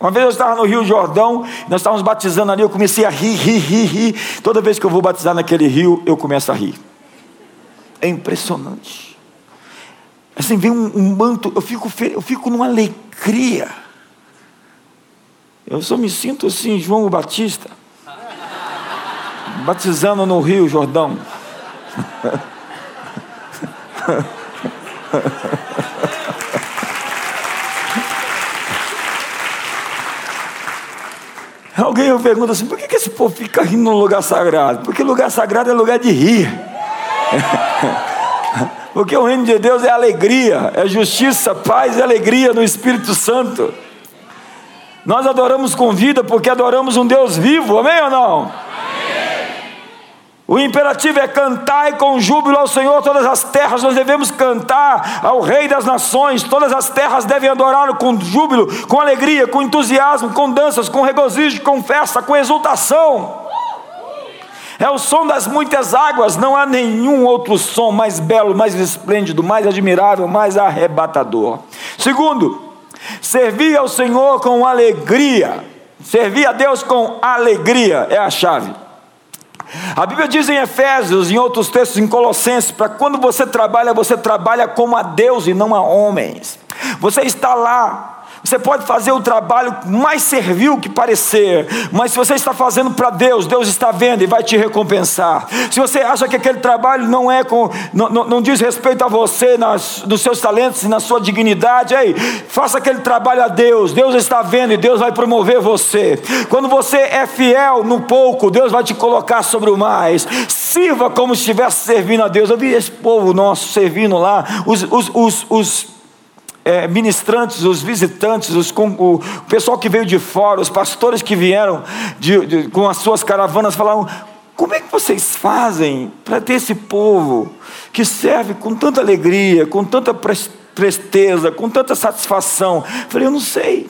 Uma 0.00 0.10
vez 0.10 0.24
eu 0.24 0.30
estava 0.30 0.54
no 0.54 0.64
Rio 0.64 0.84
Jordão, 0.84 1.44
nós 1.68 1.80
estávamos 1.80 2.02
batizando 2.02 2.52
ali, 2.52 2.62
eu 2.62 2.70
comecei 2.70 3.04
a 3.04 3.10
rir, 3.10 3.34
rir, 3.34 3.58
rir, 3.58 3.84
rir. 3.84 4.40
Toda 4.42 4.60
vez 4.60 4.78
que 4.78 4.86
eu 4.86 4.90
vou 4.90 5.02
batizar 5.02 5.34
naquele 5.34 5.66
rio, 5.66 6.02
eu 6.06 6.16
começo 6.16 6.52
a 6.52 6.54
rir. 6.54 6.74
É 8.00 8.08
impressionante. 8.08 9.18
Assim, 10.36 10.56
vem 10.56 10.70
um, 10.70 10.96
um 10.96 11.16
manto, 11.16 11.52
eu 11.54 11.60
fico, 11.60 11.90
eu 12.12 12.20
fico 12.20 12.48
numa 12.48 12.66
alegria. 12.66 13.68
Eu 15.66 15.82
só 15.82 15.96
me 15.96 16.08
sinto 16.08 16.46
assim, 16.46 16.78
João 16.78 17.10
Batista, 17.10 17.68
batizando 19.64 20.24
no 20.24 20.40
Rio 20.40 20.68
Jordão. 20.68 21.18
Alguém 31.78 32.12
me 32.12 32.20
pergunta 32.20 32.52
assim: 32.52 32.66
por 32.66 32.76
que 32.76 32.96
esse 32.96 33.10
povo 33.10 33.34
fica 33.34 33.62
rindo 33.62 33.84
no 33.84 33.96
lugar 33.96 34.22
sagrado? 34.22 34.84
Porque 34.84 35.02
lugar 35.02 35.30
sagrado 35.30 35.70
é 35.70 35.72
lugar 35.72 35.98
de 35.98 36.10
rir. 36.10 36.48
Porque 38.92 39.16
o 39.16 39.24
reino 39.24 39.44
de 39.44 39.58
Deus 39.60 39.84
é 39.84 39.90
alegria, 39.90 40.72
é 40.74 40.88
justiça, 40.88 41.54
paz 41.54 41.98
e 41.98 42.02
alegria 42.02 42.52
no 42.52 42.64
Espírito 42.64 43.14
Santo. 43.14 43.72
Nós 45.06 45.24
adoramos 45.24 45.74
com 45.74 45.92
vida 45.92 46.24
porque 46.24 46.50
adoramos 46.50 46.96
um 46.96 47.06
Deus 47.06 47.36
vivo, 47.36 47.78
amém 47.78 48.02
ou 48.02 48.10
não? 48.10 48.52
O 50.50 50.58
imperativo 50.58 51.20
é 51.20 51.28
cantar 51.28 51.90
e 51.90 51.96
com 51.96 52.18
júbilo 52.18 52.56
ao 52.56 52.66
Senhor 52.66 53.02
todas 53.02 53.26
as 53.26 53.44
terras, 53.44 53.82
nós 53.82 53.94
devemos 53.94 54.30
cantar 54.30 55.20
ao 55.22 55.42
Rei 55.42 55.68
das 55.68 55.84
Nações, 55.84 56.42
todas 56.42 56.72
as 56.72 56.88
terras 56.88 57.26
devem 57.26 57.50
adorá-lo 57.50 57.96
com 57.96 58.18
júbilo, 58.18 58.86
com 58.86 58.98
alegria, 58.98 59.46
com 59.46 59.60
entusiasmo, 59.60 60.30
com 60.30 60.50
danças, 60.50 60.88
com 60.88 61.02
regozijo, 61.02 61.60
com 61.60 61.82
festa, 61.82 62.22
com 62.22 62.34
exultação. 62.34 63.46
É 64.78 64.88
o 64.88 64.96
som 64.96 65.26
das 65.26 65.46
muitas 65.46 65.92
águas, 65.92 66.38
não 66.38 66.56
há 66.56 66.64
nenhum 66.64 67.26
outro 67.26 67.58
som 67.58 67.90
mais 67.90 68.18
belo, 68.18 68.56
mais 68.56 68.74
esplêndido, 68.74 69.42
mais 69.42 69.66
admirável, 69.66 70.26
mais 70.26 70.56
arrebatador. 70.56 71.58
Segundo, 71.98 72.72
servir 73.20 73.76
ao 73.76 73.86
Senhor 73.86 74.40
com 74.40 74.64
alegria. 74.64 75.62
Servir 76.02 76.46
a 76.46 76.52
Deus 76.52 76.82
com 76.82 77.18
alegria 77.20 78.06
é 78.08 78.16
a 78.16 78.30
chave. 78.30 78.87
A 79.96 80.06
Bíblia 80.06 80.28
diz 80.28 80.48
em 80.48 80.56
Efésios, 80.56 81.30
em 81.30 81.38
outros 81.38 81.68
textos, 81.68 81.98
em 81.98 82.06
Colossenses, 82.06 82.70
para 82.70 82.88
quando 82.88 83.18
você 83.18 83.46
trabalha, 83.46 83.92
você 83.94 84.16
trabalha 84.16 84.68
como 84.68 84.96
a 84.96 85.02
Deus 85.02 85.46
e 85.46 85.54
não 85.54 85.74
a 85.74 85.80
homens. 85.80 86.58
Você 87.00 87.22
está 87.22 87.54
lá 87.54 88.17
você 88.42 88.58
pode 88.58 88.86
fazer 88.86 89.12
o 89.12 89.20
trabalho 89.20 89.76
mais 89.86 90.22
servil 90.22 90.78
que 90.78 90.88
parecer, 90.88 91.66
mas 91.92 92.12
se 92.12 92.16
você 92.16 92.34
está 92.34 92.52
fazendo 92.52 92.90
para 92.92 93.10
Deus, 93.10 93.46
Deus 93.46 93.68
está 93.68 93.90
vendo 93.90 94.22
e 94.22 94.26
vai 94.26 94.42
te 94.42 94.56
recompensar. 94.56 95.46
Se 95.70 95.80
você 95.80 96.00
acha 96.00 96.28
que 96.28 96.36
aquele 96.36 96.58
trabalho 96.58 97.08
não 97.08 97.30
é 97.30 97.44
com, 97.44 97.70
não, 97.92 98.08
não, 98.08 98.24
não 98.24 98.42
diz 98.42 98.60
respeito 98.60 99.04
a 99.04 99.08
você, 99.08 99.56
nas, 99.56 100.02
nos 100.06 100.20
seus 100.20 100.40
talentos 100.40 100.82
e 100.82 100.88
na 100.88 101.00
sua 101.00 101.20
dignidade, 101.20 101.94
aí 101.94 102.14
faça 102.48 102.78
aquele 102.78 103.00
trabalho 103.00 103.42
a 103.42 103.48
Deus. 103.48 103.92
Deus 103.92 104.14
está 104.14 104.42
vendo 104.42 104.72
e 104.72 104.76
Deus 104.76 105.00
vai 105.00 105.12
promover 105.12 105.60
você. 105.60 106.20
Quando 106.48 106.68
você 106.68 106.98
é 106.98 107.26
fiel 107.26 107.84
no 107.84 108.00
pouco, 108.02 108.50
Deus 108.50 108.72
vai 108.72 108.84
te 108.84 108.94
colocar 108.94 109.42
sobre 109.42 109.70
o 109.70 109.76
mais. 109.76 110.26
Sirva 110.48 111.10
como 111.10 111.34
se 111.34 111.40
estivesse 111.40 111.84
servindo 111.84 112.22
a 112.22 112.28
Deus. 112.28 112.50
Eu 112.50 112.56
vi 112.56 112.72
esse 112.72 112.90
povo 112.90 113.32
nosso 113.32 113.72
servindo 113.72 114.16
lá, 114.16 114.44
os, 114.66 114.82
os, 114.82 115.10
os, 115.14 115.46
os 115.48 115.97
é, 116.68 116.86
ministrantes, 116.86 117.62
os 117.62 117.80
visitantes, 117.80 118.50
os, 118.50 118.70
o 118.76 119.20
pessoal 119.48 119.78
que 119.78 119.88
veio 119.88 120.04
de 120.04 120.18
fora, 120.18 120.60
os 120.60 120.68
pastores 120.68 121.22
que 121.22 121.34
vieram 121.34 121.82
de, 122.18 122.44
de, 122.44 122.68
com 122.68 122.86
as 122.86 122.98
suas 122.98 123.22
caravanas, 123.22 123.74
falaram: 123.74 124.06
como 124.54 124.74
é 124.74 124.80
que 124.80 124.92
vocês 124.92 125.34
fazem 125.34 126.12
para 126.26 126.42
ter 126.42 126.54
esse 126.54 126.74
povo 126.74 127.50
que 127.90 128.04
serve 128.04 128.52
com 128.52 128.74
tanta 128.74 129.00
alegria, 129.00 129.64
com 129.66 129.82
tanta 129.82 130.12
presteza, 130.12 131.50
com 131.50 131.70
tanta 131.70 131.94
satisfação? 131.94 132.84
Eu 132.86 133.08
falei: 133.08 133.26
eu 133.26 133.32
não 133.32 133.40
sei. 133.40 133.88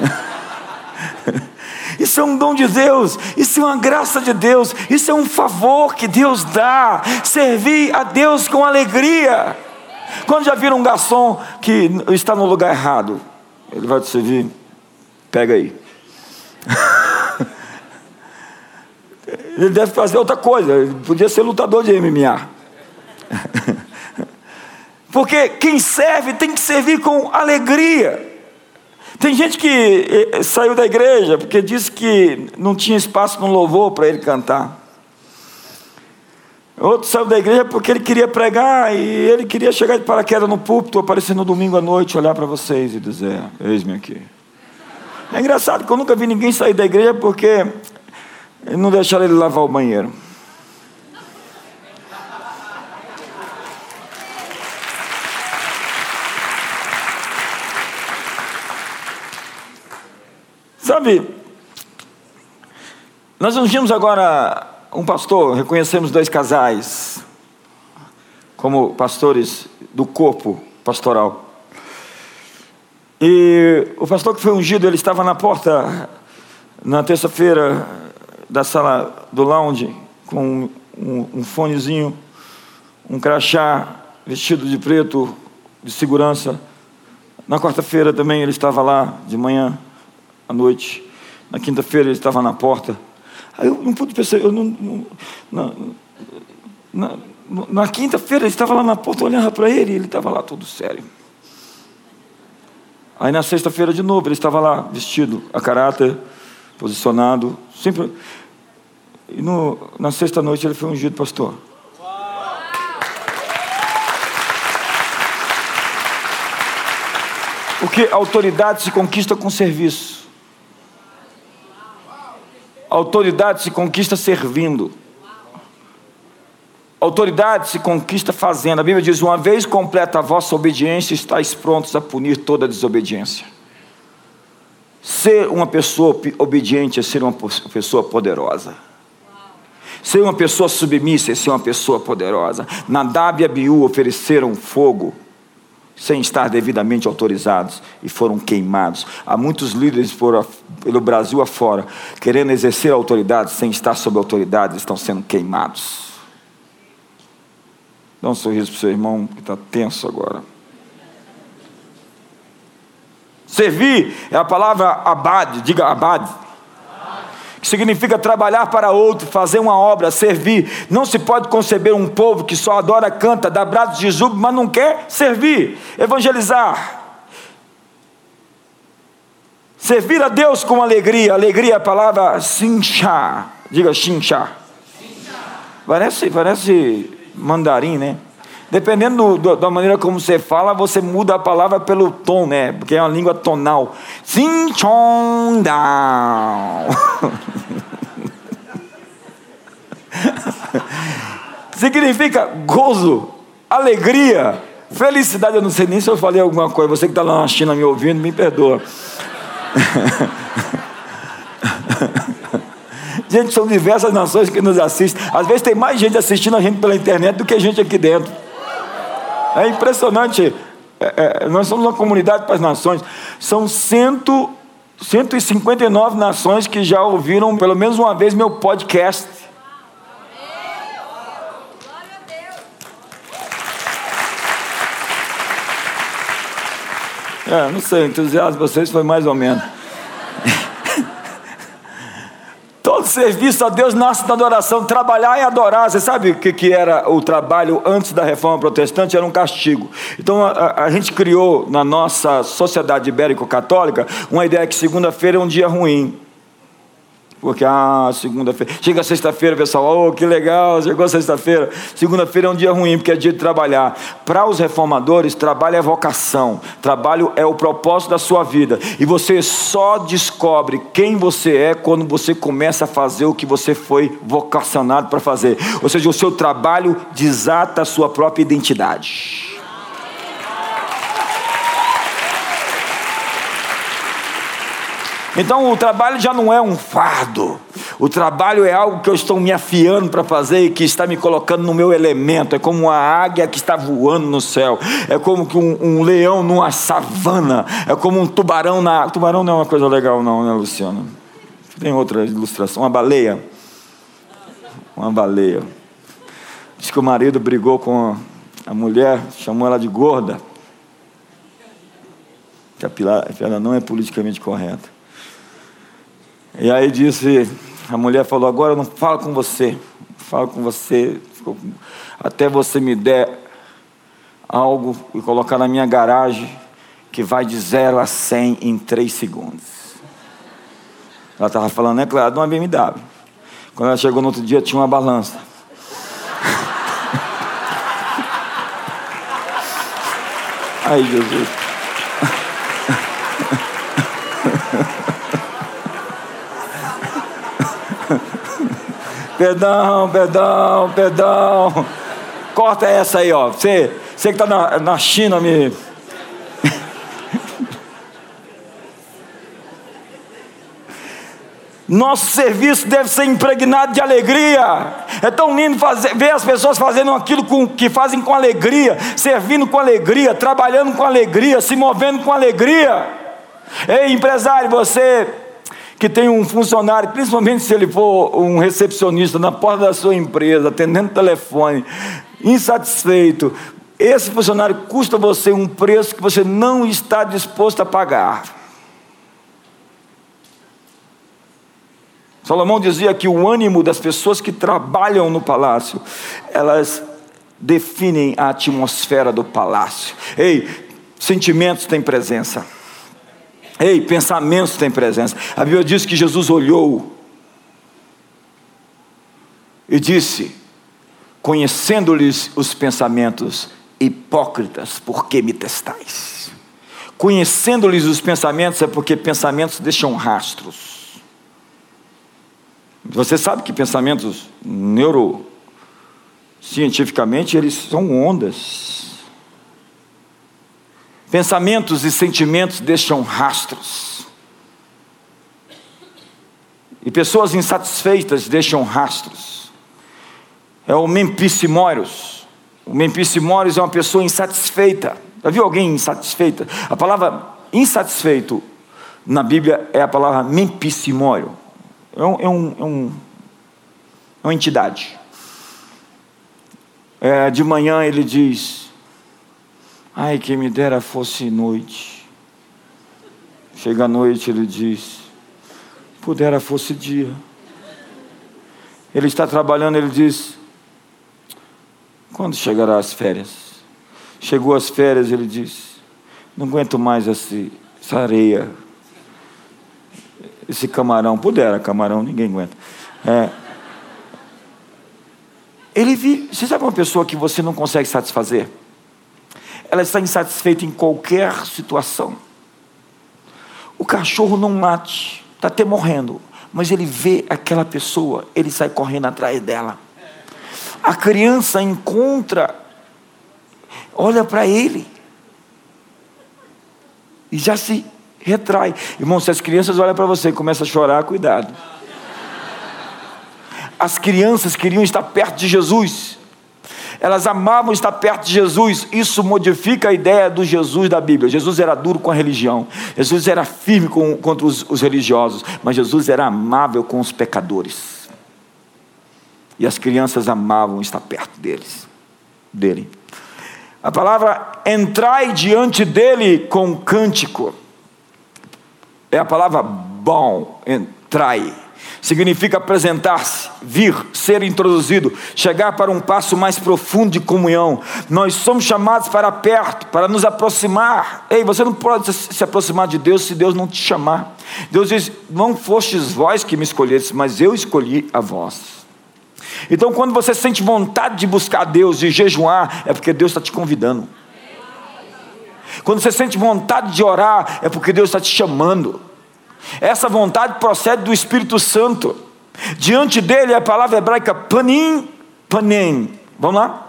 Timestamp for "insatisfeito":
382.42-383.52, 447.72-448.62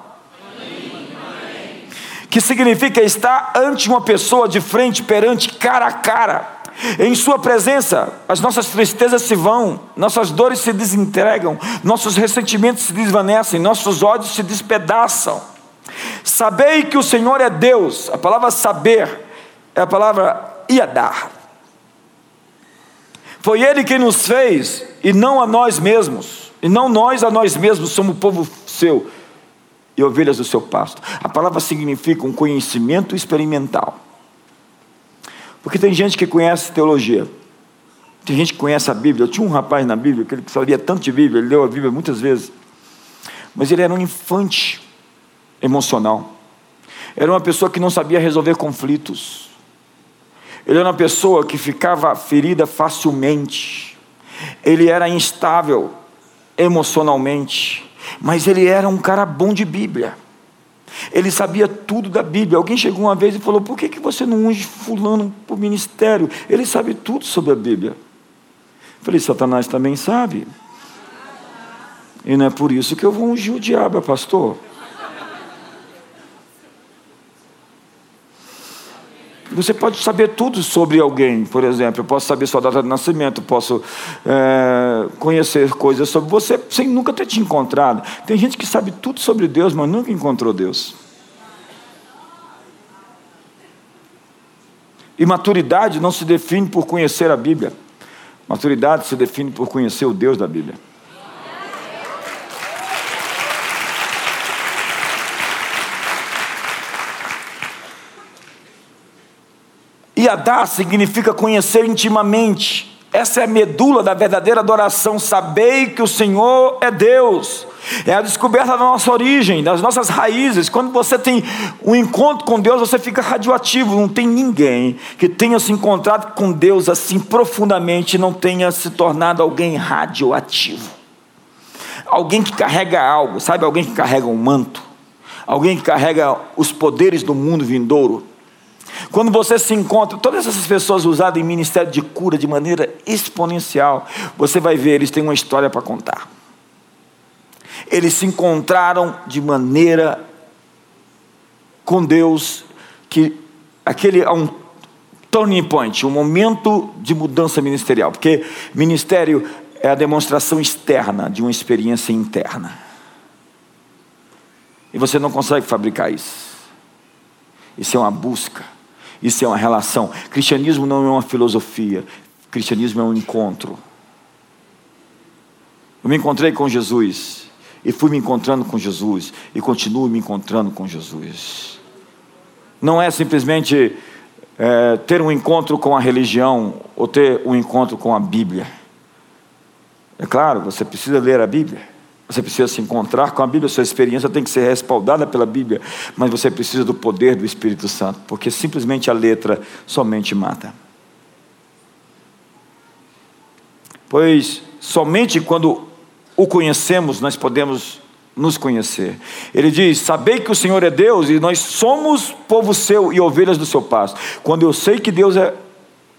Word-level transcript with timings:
Que 2.29 2.41
significa 2.41 3.01
estar 3.01 3.53
ante 3.55 3.87
uma 3.87 4.01
pessoa 4.01 4.47
de 4.47 4.59
frente, 4.59 5.01
perante, 5.03 5.53
cara 5.53 5.87
a 5.87 5.91
cara. 5.91 6.55
Em 6.99 7.15
Sua 7.15 7.39
presença, 7.39 8.11
as 8.27 8.41
nossas 8.41 8.67
tristezas 8.67 9.21
se 9.21 9.33
vão, 9.33 9.79
nossas 9.95 10.29
dores 10.29 10.59
se 10.59 10.73
desentregam, 10.73 11.57
nossos 11.83 12.17
ressentimentos 12.17 12.83
se 12.83 12.93
desvanecem, 12.93 13.59
nossos 13.59 14.03
ódios 14.03 14.35
se 14.35 14.43
despedaçam. 14.43 15.41
Sabei 16.23 16.83
que 16.83 16.97
o 16.97 17.03
Senhor 17.03 17.39
é 17.39 17.49
Deus, 17.49 18.09
a 18.11 18.17
palavra 18.17 18.51
saber 18.51 19.25
é 19.73 19.81
a 19.81 19.87
palavra 19.87 20.65
iadar. 20.69 21.29
Foi 23.45 23.61
Ele 23.61 23.83
quem 23.83 23.99
nos 23.99 24.25
fez 24.25 24.83
e 25.03 25.13
não 25.13 25.39
a 25.39 25.45
nós 25.45 25.77
mesmos. 25.77 26.51
E 26.63 26.67
não 26.67 26.89
nós 26.89 27.23
a 27.23 27.29
nós 27.29 27.55
mesmos, 27.55 27.91
somos 27.91 28.15
o 28.15 28.19
povo 28.19 28.47
seu 28.65 29.07
e 29.95 30.03
ovelhas 30.03 30.37
do 30.37 30.43
seu 30.43 30.59
pasto. 30.59 30.99
A 31.23 31.29
palavra 31.29 31.59
significa 31.59 32.25
um 32.25 32.33
conhecimento 32.33 33.15
experimental. 33.15 33.99
Porque 35.61 35.77
tem 35.77 35.93
gente 35.93 36.17
que 36.17 36.25
conhece 36.25 36.71
teologia, 36.71 37.27
tem 38.25 38.35
gente 38.35 38.51
que 38.51 38.57
conhece 38.57 38.89
a 38.89 38.95
Bíblia. 38.95 39.25
Eu 39.25 39.29
tinha 39.29 39.45
um 39.45 39.51
rapaz 39.51 39.85
na 39.85 39.95
Bíblia 39.95 40.25
que 40.25 40.33
ele 40.33 40.43
sabia 40.47 40.79
tanto 40.79 41.03
de 41.03 41.11
Bíblia, 41.11 41.39
ele 41.39 41.47
leu 41.47 41.63
a 41.63 41.67
Bíblia 41.67 41.91
muitas 41.91 42.19
vezes, 42.19 42.51
mas 43.55 43.71
ele 43.71 43.83
era 43.83 43.93
um 43.93 43.99
infante 43.99 44.81
emocional. 45.61 46.33
Era 47.15 47.31
uma 47.31 47.41
pessoa 47.41 47.69
que 47.69 47.79
não 47.79 47.91
sabia 47.91 48.17
resolver 48.17 48.55
conflitos. 48.55 49.51
Ele 50.65 50.79
era 50.79 50.87
uma 50.87 50.93
pessoa 50.93 51.45
que 51.45 51.57
ficava 51.57 52.15
ferida 52.15 52.65
facilmente. 52.65 53.97
Ele 54.63 54.87
era 54.89 55.07
instável 55.07 55.91
emocionalmente. 56.57 57.89
Mas 58.19 58.47
ele 58.47 58.65
era 58.65 58.87
um 58.87 58.97
cara 58.97 59.25
bom 59.25 59.53
de 59.53 59.65
Bíblia. 59.65 60.15
Ele 61.11 61.29
sabia 61.29 61.67
tudo 61.67 62.09
da 62.09 62.23
Bíblia. 62.23 62.57
Alguém 62.57 62.77
chegou 62.77 63.05
uma 63.05 63.15
vez 63.15 63.35
e 63.35 63.39
falou: 63.39 63.61
Por 63.61 63.77
que, 63.77 63.89
que 63.89 63.99
você 63.99 64.25
não 64.25 64.45
unge 64.45 64.63
Fulano 64.63 65.33
para 65.45 65.55
o 65.55 65.59
ministério? 65.59 66.29
Ele 66.49 66.65
sabe 66.65 66.93
tudo 66.93 67.25
sobre 67.25 67.51
a 67.51 67.55
Bíblia. 67.55 67.91
Eu 67.91 69.03
falei: 69.03 69.19
Satanás 69.19 69.67
também 69.67 69.95
sabe. 69.95 70.47
E 72.23 72.35
não 72.35 72.45
é 72.45 72.49
por 72.49 72.71
isso 72.71 72.95
que 72.95 73.05
eu 73.05 73.11
vou 73.11 73.29
ungir 73.29 73.53
o 73.53 73.59
diabo, 73.59 74.01
pastor. 74.01 74.57
Você 79.55 79.73
pode 79.73 79.97
saber 79.97 80.29
tudo 80.29 80.61
sobre 80.61 80.99
alguém, 80.99 81.45
por 81.45 81.63
exemplo. 81.63 82.01
Eu 82.01 82.05
posso 82.05 82.27
saber 82.27 82.45
sua 82.45 82.61
data 82.61 82.83
de 82.83 82.89
nascimento, 82.89 83.41
posso 83.41 83.81
é, 84.25 85.07
conhecer 85.17 85.69
coisas 85.71 86.09
sobre 86.09 86.29
você 86.29 86.59
sem 86.69 86.87
nunca 86.87 87.13
ter 87.13 87.25
te 87.25 87.39
encontrado. 87.39 88.05
Tem 88.25 88.37
gente 88.37 88.57
que 88.57 88.65
sabe 88.65 88.91
tudo 88.91 89.19
sobre 89.19 89.47
Deus, 89.47 89.73
mas 89.73 89.89
nunca 89.89 90.11
encontrou 90.11 90.53
Deus. 90.53 90.95
E 95.17 95.25
maturidade 95.25 95.99
não 95.99 96.11
se 96.11 96.25
define 96.25 96.67
por 96.67 96.85
conhecer 96.85 97.31
a 97.31 97.37
Bíblia. 97.37 97.71
Maturidade 98.47 99.07
se 99.07 99.15
define 99.15 99.49
por 99.51 99.67
conhecer 99.69 100.05
o 100.05 100.13
Deus 100.13 100.37
da 100.37 100.47
Bíblia. 100.47 100.75
Iadá 110.17 110.65
significa 110.65 111.33
conhecer 111.33 111.85
intimamente. 111.85 112.95
Essa 113.11 113.41
é 113.41 113.43
a 113.45 113.47
medula 113.47 114.03
da 114.03 114.13
verdadeira 114.13 114.59
adoração. 114.59 115.17
Sabei 115.17 115.87
que 115.87 116.01
o 116.01 116.07
Senhor 116.07 116.77
é 116.81 116.91
Deus. 116.91 117.65
É 118.05 118.13
a 118.13 118.21
descoberta 118.21 118.71
da 118.71 118.77
nossa 118.77 119.11
origem, 119.11 119.63
das 119.63 119.81
nossas 119.81 120.09
raízes. 120.09 120.67
Quando 120.67 120.91
você 120.91 121.17
tem 121.17 121.43
um 121.83 121.95
encontro 121.95 122.45
com 122.45 122.59
Deus, 122.59 122.79
você 122.79 122.99
fica 122.99 123.21
radioativo. 123.21 123.95
Não 123.95 124.09
tem 124.09 124.27
ninguém 124.27 124.97
que 125.17 125.29
tenha 125.29 125.59
se 125.59 125.71
encontrado 125.71 126.33
com 126.33 126.51
Deus 126.51 126.89
assim 126.89 127.19
profundamente 127.19 128.15
e 128.15 128.19
não 128.19 128.33
tenha 128.33 128.69
se 128.71 128.89
tornado 128.89 129.41
alguém 129.41 129.77
radioativo. 129.77 130.89
Alguém 132.07 132.43
que 132.43 132.51
carrega 132.51 133.01
algo, 133.01 133.39
sabe? 133.39 133.63
Alguém 133.63 133.83
que 133.83 133.93
carrega 133.93 134.27
um 134.27 134.35
manto. 134.35 134.83
Alguém 135.47 135.77
que 135.77 135.83
carrega 135.83 136.35
os 136.57 136.71
poderes 136.71 137.23
do 137.23 137.35
mundo 137.35 137.63
vindouro 137.63 138.25
quando 139.11 139.31
você 139.31 139.59
se 139.59 139.73
encontra, 139.73 140.17
todas 140.17 140.47
essas 140.47 140.65
pessoas 140.65 141.05
usadas 141.05 141.41
em 141.41 141.45
ministério 141.45 141.91
de 141.91 142.01
cura 142.01 142.37
de 142.37 142.47
maneira 142.47 142.93
exponencial, 143.05 144.07
você 144.37 144.59
vai 144.59 144.75
ver, 144.75 144.91
eles 144.91 145.11
têm 145.11 145.23
uma 145.23 145.33
história 145.33 145.69
para 145.69 145.81
contar. 145.81 146.29
Eles 147.87 148.13
se 148.13 148.25
encontraram 148.25 149.15
de 149.27 149.41
maneira 149.41 150.25
com 151.83 152.03
Deus, 152.03 152.63
que 153.09 153.37
aquele 153.85 154.21
é 154.21 154.31
um 154.31 154.49
turning 155.29 155.63
point, 155.63 156.05
um 156.05 156.09
momento 156.09 156.89
de 156.97 157.13
mudança 157.13 157.61
ministerial, 157.61 158.11
porque 158.11 158.43
ministério 158.73 159.47
é 159.81 159.89
a 159.89 159.95
demonstração 159.95 160.59
externa 160.59 161.29
de 161.29 161.41
uma 161.41 161.51
experiência 161.51 162.11
interna. 162.11 162.79
E 164.93 164.97
você 164.97 165.19
não 165.19 165.29
consegue 165.29 165.65
fabricar 165.65 166.11
isso. 166.11 166.55
Isso 167.77 167.97
é 167.97 167.99
uma 167.99 168.09
busca. 168.09 168.74
Isso 169.21 169.43
é 169.43 169.47
uma 169.47 169.57
relação. 169.57 170.11
Cristianismo 170.29 170.85
não 170.85 171.05
é 171.05 171.09
uma 171.09 171.21
filosofia. 171.21 172.03
Cristianismo 172.51 173.01
é 173.01 173.03
um 173.03 173.13
encontro. 173.13 173.77
Eu 176.03 176.09
me 176.09 176.15
encontrei 176.15 176.51
com 176.51 176.67
Jesus. 176.69 177.49
E 177.83 177.91
fui 177.91 178.09
me 178.09 178.17
encontrando 178.17 178.65
com 178.65 178.77
Jesus. 178.77 179.33
E 179.53 179.61
continuo 179.61 180.07
me 180.07 180.19
encontrando 180.19 180.71
com 180.71 180.87
Jesus. 180.87 181.79
Não 182.81 183.01
é 183.01 183.09
simplesmente 183.11 183.95
é, 184.57 184.97
ter 184.97 185.21
um 185.21 185.31
encontro 185.31 185.77
com 185.77 185.95
a 185.95 185.99
religião 185.99 186.81
ou 186.95 187.07
ter 187.07 187.41
um 187.45 187.55
encontro 187.55 187.97
com 187.97 188.15
a 188.15 188.19
Bíblia. 188.19 188.67
É 190.17 190.25
claro, 190.25 190.61
você 190.61 190.85
precisa 190.85 191.19
ler 191.19 191.39
a 191.41 191.47
Bíblia. 191.47 191.94
Você 192.27 192.41
precisa 192.41 192.67
se 192.67 192.81
encontrar 192.81 193.31
com 193.31 193.43
a 193.43 193.47
Bíblia, 193.47 193.69
sua 193.69 193.83
experiência 193.83 194.27
tem 194.27 194.43
que 194.43 194.49
ser 194.49 194.67
respaldada 194.67 195.27
pela 195.27 195.45
Bíblia, 195.45 195.79
mas 196.17 196.31
você 196.31 196.49
precisa 196.49 196.83
do 196.83 196.93
poder 196.93 197.35
do 197.35 197.45
Espírito 197.45 197.87
Santo, 197.87 198.19
porque 198.27 198.49
simplesmente 198.49 199.11
a 199.11 199.13
letra 199.13 199.61
somente 199.85 200.33
mata. 200.33 200.73
Pois 204.09 204.63
somente 204.79 205.39
quando 205.39 205.87
o 206.35 206.47
conhecemos 206.47 207.21
nós 207.21 207.35
podemos 207.35 208.01
nos 208.35 208.57
conhecer. 208.57 209.17
Ele 209.53 209.71
diz: 209.71 209.99
Sabei 209.99 210.39
que 210.39 210.51
o 210.51 210.55
Senhor 210.55 210.83
é 210.83 210.89
Deus 210.89 211.29
e 211.29 211.39
nós 211.39 211.59
somos 211.59 212.31
povo 212.47 212.73
seu 212.73 213.13
e 213.13 213.21
ovelhas 213.21 213.57
do 213.57 213.65
seu 213.65 213.81
pasto. 213.81 214.19
Quando 214.43 214.63
eu 214.63 214.73
sei 214.73 214.99
que 214.99 215.11
Deus 215.11 215.37
é 215.37 215.53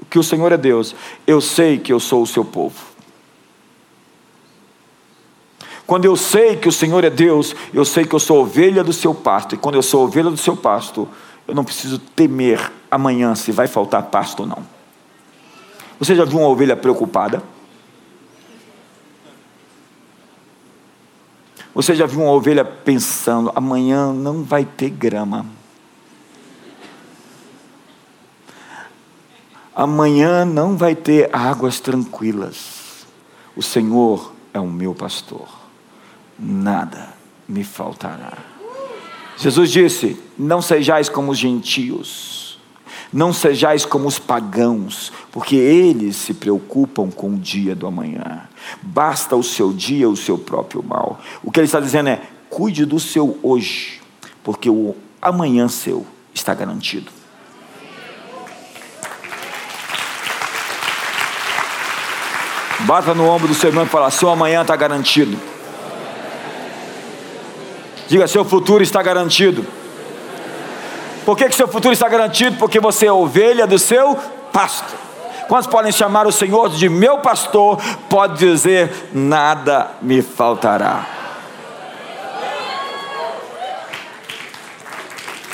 que 0.09 0.19
o 0.19 0.23
Senhor 0.23 0.51
é 0.53 0.57
Deus, 0.57 0.95
eu 1.27 1.41
sei 1.41 1.79
que 1.79 1.93
eu 1.93 2.01
sou 2.01 2.23
o 2.23 2.27
seu 2.27 2.45
povo. 2.45 2.96
Quando 5.87 6.05
eu 6.05 6.17
sei 6.17 6.57
que 6.57 6.69
o 6.69 6.73
Senhor 6.73 7.05
é 7.05 7.11
Deus, 7.11 7.55
eu 7.73 7.85
sei 7.85 8.05
que 8.05 8.15
eu 8.15 8.19
sou 8.19 8.43
ovelha 8.43 8.83
do 8.83 8.93
seu 8.93 9.15
pasto. 9.15 9.55
E 9.55 9.59
quando 9.59 9.77
eu 9.77 9.83
sou 9.83 10.05
ovelha 10.05 10.31
do 10.31 10.37
seu 10.37 10.57
pasto, 10.57 11.09
eu 11.47 11.55
não 11.55 11.65
preciso 11.65 11.99
temer 11.99 12.73
amanhã 12.91 13.35
se 13.35 13.53
vai 13.53 13.69
faltar 13.69 14.03
pasto 14.05 14.41
ou 14.41 14.47
não. 14.47 14.67
Você 15.99 16.15
já 16.15 16.25
viu 16.25 16.41
uma 16.41 16.49
ovelha 16.49 16.77
preocupada? 16.77 17.43
Você 21.73 21.95
já 21.95 22.07
viu 22.07 22.23
uma 22.23 22.33
ovelha 22.33 22.65
pensando: 22.65 23.53
amanhã 23.55 24.13
não 24.13 24.43
vai 24.43 24.65
ter 24.65 24.91
grama? 24.91 25.47
Amanhã 29.75 30.45
não 30.45 30.75
vai 30.75 30.95
ter 30.95 31.29
águas 31.33 31.79
tranquilas. 31.79 33.07
O 33.55 33.63
Senhor 33.63 34.33
é 34.55 34.59
o 34.59 34.67
meu 34.67 34.95
pastor, 34.95 35.47
nada 36.39 37.15
me 37.49 37.65
faltará. 37.65 38.33
Jesus 39.37 39.71
disse: 39.71 40.19
Não 40.39 40.63
sejais 40.63 41.09
como 41.09 41.33
os 41.33 41.39
gentios, 41.39 42.59
não 43.13 43.33
sejais 43.33 43.85
como 43.85 44.09
os 44.09 44.19
pagãos, 44.19 45.13
porque 45.31 45.57
eles 45.57 46.17
se 46.17 46.35
preocupam 46.35 47.11
com 47.11 47.31
o 47.31 47.39
dia 47.39 47.75
do 47.75 47.87
amanhã. 47.87 48.49
Basta 48.83 49.37
o 49.37 49.43
seu 49.43 49.73
dia 49.73 50.09
o 50.09 50.17
seu 50.17 50.39
próprio 50.39 50.83
mal. 50.83 51.21
O 51.43 51.51
que 51.51 51.61
ele 51.61 51.67
está 51.67 51.81
dizendo 51.81 52.09
é: 52.09 52.23
cuide 52.49 52.85
do 52.85 52.99
seu 52.99 53.39
hoje, 53.43 54.01
porque 54.43 54.71
o 54.71 54.95
amanhã 55.21 55.69
seu 55.69 56.07
está 56.35 56.55
garantido. 56.55 57.11
Bata 62.81 63.15
no 63.15 63.27
ombro 63.27 63.49
do 63.49 63.55
seu 63.55 63.69
irmão 63.69 63.85
e 63.85 63.89
fala: 63.89 64.11
seu 64.11 64.31
amanhã 64.31 64.63
está 64.63 64.77
garantido. 64.77 65.56
Diga: 68.09 68.27
seu 68.27 68.45
futuro 68.45 68.83
está 68.83 69.03
garantido. 69.03 69.65
Por 71.25 71.37
que, 71.37 71.49
que 71.49 71.55
seu 71.55 71.67
futuro 71.67 71.93
está 71.93 72.09
garantido? 72.09 72.57
Porque 72.57 72.79
você 72.79 73.07
é 73.07 73.13
ovelha 73.13 73.67
do 73.67 73.79
seu 73.79 74.17
pasto. 74.53 74.95
Quantos 75.49 75.67
podem 75.67 75.93
chamar 75.93 76.27
o 76.27 76.33
Senhor 76.33 76.69
de 76.71 76.89
meu 76.89 77.19
pastor? 77.19 77.79
Pode 78.09 78.39
dizer: 78.39 79.11
nada 79.13 79.91
me 80.01 80.23
faltará. 80.23 81.07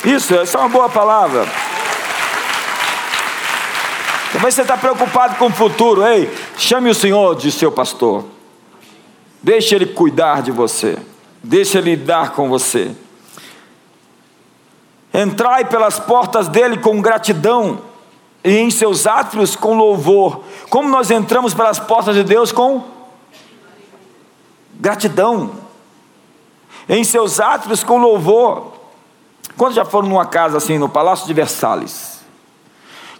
Isso, 0.04 0.34
essa 0.34 0.58
é 0.58 0.60
uma 0.60 0.68
boa 0.68 0.88
palavra. 0.88 1.46
Talvez 4.32 4.54
você 4.54 4.62
está 4.62 4.76
preocupado 4.76 5.36
com 5.36 5.46
o 5.46 5.52
futuro. 5.52 6.04
Ei, 6.04 6.28
chame 6.56 6.90
o 6.90 6.94
Senhor 6.94 7.36
de 7.36 7.52
seu 7.52 7.70
pastor. 7.70 8.24
Deixe 9.42 9.74
Ele 9.74 9.86
cuidar 9.86 10.42
de 10.42 10.50
você. 10.50 10.98
Deixe 11.42 11.78
Ele 11.78 11.96
lidar 11.96 12.32
com 12.32 12.48
você. 12.48 12.94
Entrai 15.12 15.64
pelas 15.64 15.98
portas 15.98 16.48
dele 16.48 16.78
com 16.78 17.02
gratidão 17.02 17.82
e 18.42 18.56
em 18.58 18.70
seus 18.70 19.06
átrios 19.06 19.54
com 19.54 19.76
louvor. 19.76 20.44
Como 20.70 20.88
nós 20.88 21.10
entramos 21.10 21.52
pelas 21.52 21.78
portas 21.78 22.14
de 22.14 22.24
Deus 22.24 22.50
com 22.50 22.84
gratidão. 24.74 25.52
Em 26.88 27.04
seus 27.04 27.40
átrios 27.40 27.84
com 27.84 27.98
louvor. 27.98 28.72
Quando 29.56 29.74
já 29.74 29.84
foram 29.84 30.08
numa 30.08 30.26
casa 30.26 30.56
assim, 30.56 30.78
no 30.78 30.88
Palácio 30.88 31.26
de 31.26 31.34
Versalhes? 31.34 32.11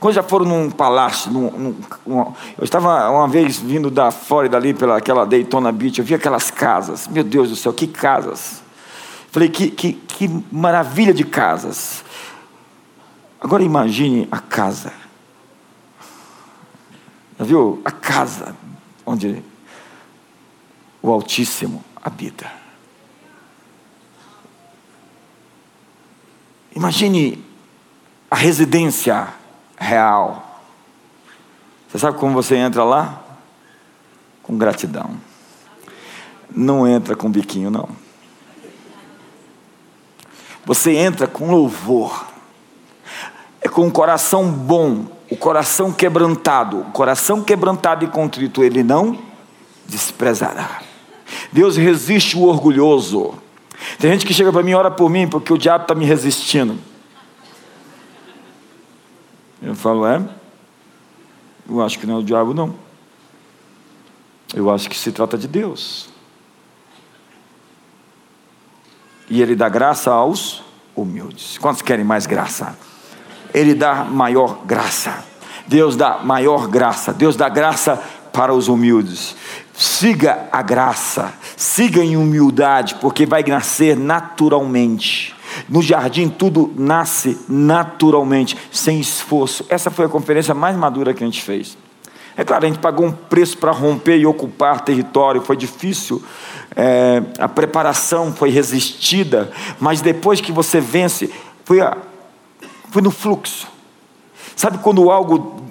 Quando 0.02 0.14
já 0.16 0.22
foram 0.24 0.44
num 0.44 0.68
palácio, 0.68 1.30
num, 1.30 1.76
num, 2.04 2.34
eu 2.58 2.64
estava 2.64 3.08
uma 3.08 3.28
vez 3.28 3.60
vindo 3.60 3.88
da 3.88 4.10
Flórida 4.10 4.56
ali 4.56 4.74
pela 4.74 4.96
aquela 4.96 5.24
Daytona 5.24 5.70
Beach, 5.70 6.00
eu 6.00 6.04
vi 6.04 6.12
aquelas 6.12 6.50
casas, 6.50 7.06
meu 7.06 7.22
Deus 7.22 7.50
do 7.50 7.54
céu, 7.54 7.72
que 7.72 7.86
casas! 7.86 8.64
Falei, 9.30 9.48
que, 9.48 9.70
que, 9.70 9.92
que 9.92 10.28
maravilha 10.50 11.14
de 11.14 11.22
casas. 11.22 12.04
Agora 13.40 13.62
imagine 13.62 14.26
a 14.28 14.40
casa. 14.40 14.92
Já 17.38 17.44
viu? 17.44 17.80
A 17.84 17.92
casa 17.92 18.56
onde 19.06 19.40
o 21.00 21.12
Altíssimo 21.12 21.84
habita. 22.02 22.50
Imagine 26.74 27.40
a 28.28 28.34
residência 28.34 29.41
real. 29.82 30.60
Você 31.88 31.98
sabe 31.98 32.18
como 32.18 32.32
você 32.32 32.56
entra 32.56 32.84
lá? 32.84 33.22
Com 34.42 34.56
gratidão. 34.56 35.10
Não 36.50 36.86
entra 36.86 37.16
com 37.16 37.30
biquinho, 37.30 37.70
não. 37.70 37.88
Você 40.64 40.92
entra 40.92 41.26
com 41.26 41.50
louvor. 41.50 42.26
É 43.60 43.68
com 43.68 43.82
um 43.82 43.90
coração 43.90 44.50
bom, 44.50 45.06
o 45.30 45.36
coração 45.36 45.92
quebrantado. 45.92 46.80
O 46.80 46.84
coração 46.86 47.42
quebrantado 47.42 48.04
e 48.04 48.08
contrito, 48.08 48.62
ele 48.62 48.82
não 48.82 49.18
desprezará. 49.86 50.80
Deus 51.52 51.76
resiste 51.76 52.36
o 52.36 52.42
orgulhoso. 52.42 53.34
Tem 53.98 54.10
gente 54.10 54.24
que 54.26 54.34
chega 54.34 54.52
para 54.52 54.62
mim, 54.62 54.74
ora 54.74 54.90
por 54.90 55.10
mim, 55.10 55.28
porque 55.28 55.52
o 55.52 55.58
diabo 55.58 55.84
está 55.84 55.94
me 55.94 56.04
resistindo. 56.04 56.91
Eu 59.62 59.76
falo, 59.76 60.04
é? 60.04 60.20
Eu 61.68 61.80
acho 61.80 61.98
que 61.98 62.06
não 62.06 62.16
é 62.16 62.18
o 62.18 62.22
diabo, 62.22 62.52
não. 62.52 62.74
Eu 64.52 64.68
acho 64.70 64.90
que 64.90 64.96
se 64.96 65.12
trata 65.12 65.38
de 65.38 65.46
Deus. 65.46 66.08
E 69.30 69.40
Ele 69.40 69.54
dá 69.54 69.68
graça 69.68 70.10
aos 70.10 70.62
humildes. 70.96 71.56
Quantos 71.58 71.80
querem 71.80 72.04
mais 72.04 72.26
graça? 72.26 72.76
Ele 73.54 73.74
dá 73.74 74.04
maior 74.04 74.64
graça. 74.64 75.24
Deus 75.66 75.96
dá 75.96 76.18
maior 76.18 76.66
graça. 76.66 77.12
Deus 77.12 77.36
dá 77.36 77.48
graça 77.48 77.96
para 78.32 78.52
os 78.52 78.66
humildes. 78.66 79.36
Siga 79.72 80.48
a 80.50 80.60
graça, 80.60 81.32
siga 81.56 82.02
em 82.02 82.16
humildade, 82.16 82.96
porque 82.96 83.24
vai 83.24 83.42
nascer 83.42 83.96
naturalmente. 83.96 85.34
No 85.68 85.82
jardim 85.82 86.28
tudo 86.28 86.72
nasce 86.76 87.38
naturalmente, 87.48 88.56
sem 88.70 89.00
esforço. 89.00 89.64
Essa 89.68 89.90
foi 89.90 90.06
a 90.06 90.08
conferência 90.08 90.54
mais 90.54 90.76
madura 90.76 91.14
que 91.14 91.22
a 91.22 91.26
gente 91.26 91.42
fez. 91.42 91.76
É 92.36 92.44
claro, 92.44 92.64
a 92.64 92.68
gente 92.68 92.78
pagou 92.78 93.06
um 93.06 93.12
preço 93.12 93.58
para 93.58 93.72
romper 93.72 94.16
e 94.16 94.24
ocupar 94.24 94.80
território, 94.80 95.42
foi 95.42 95.56
difícil, 95.56 96.22
é, 96.74 97.22
a 97.38 97.46
preparação 97.48 98.32
foi 98.32 98.48
resistida, 98.48 99.50
mas 99.78 100.00
depois 100.00 100.40
que 100.40 100.50
você 100.50 100.80
vence, 100.80 101.30
foi, 101.64 101.82
a, 101.82 101.96
foi 102.90 103.02
no 103.02 103.10
fluxo. 103.10 103.68
Sabe 104.56 104.78
quando 104.78 105.10
algo 105.10 105.62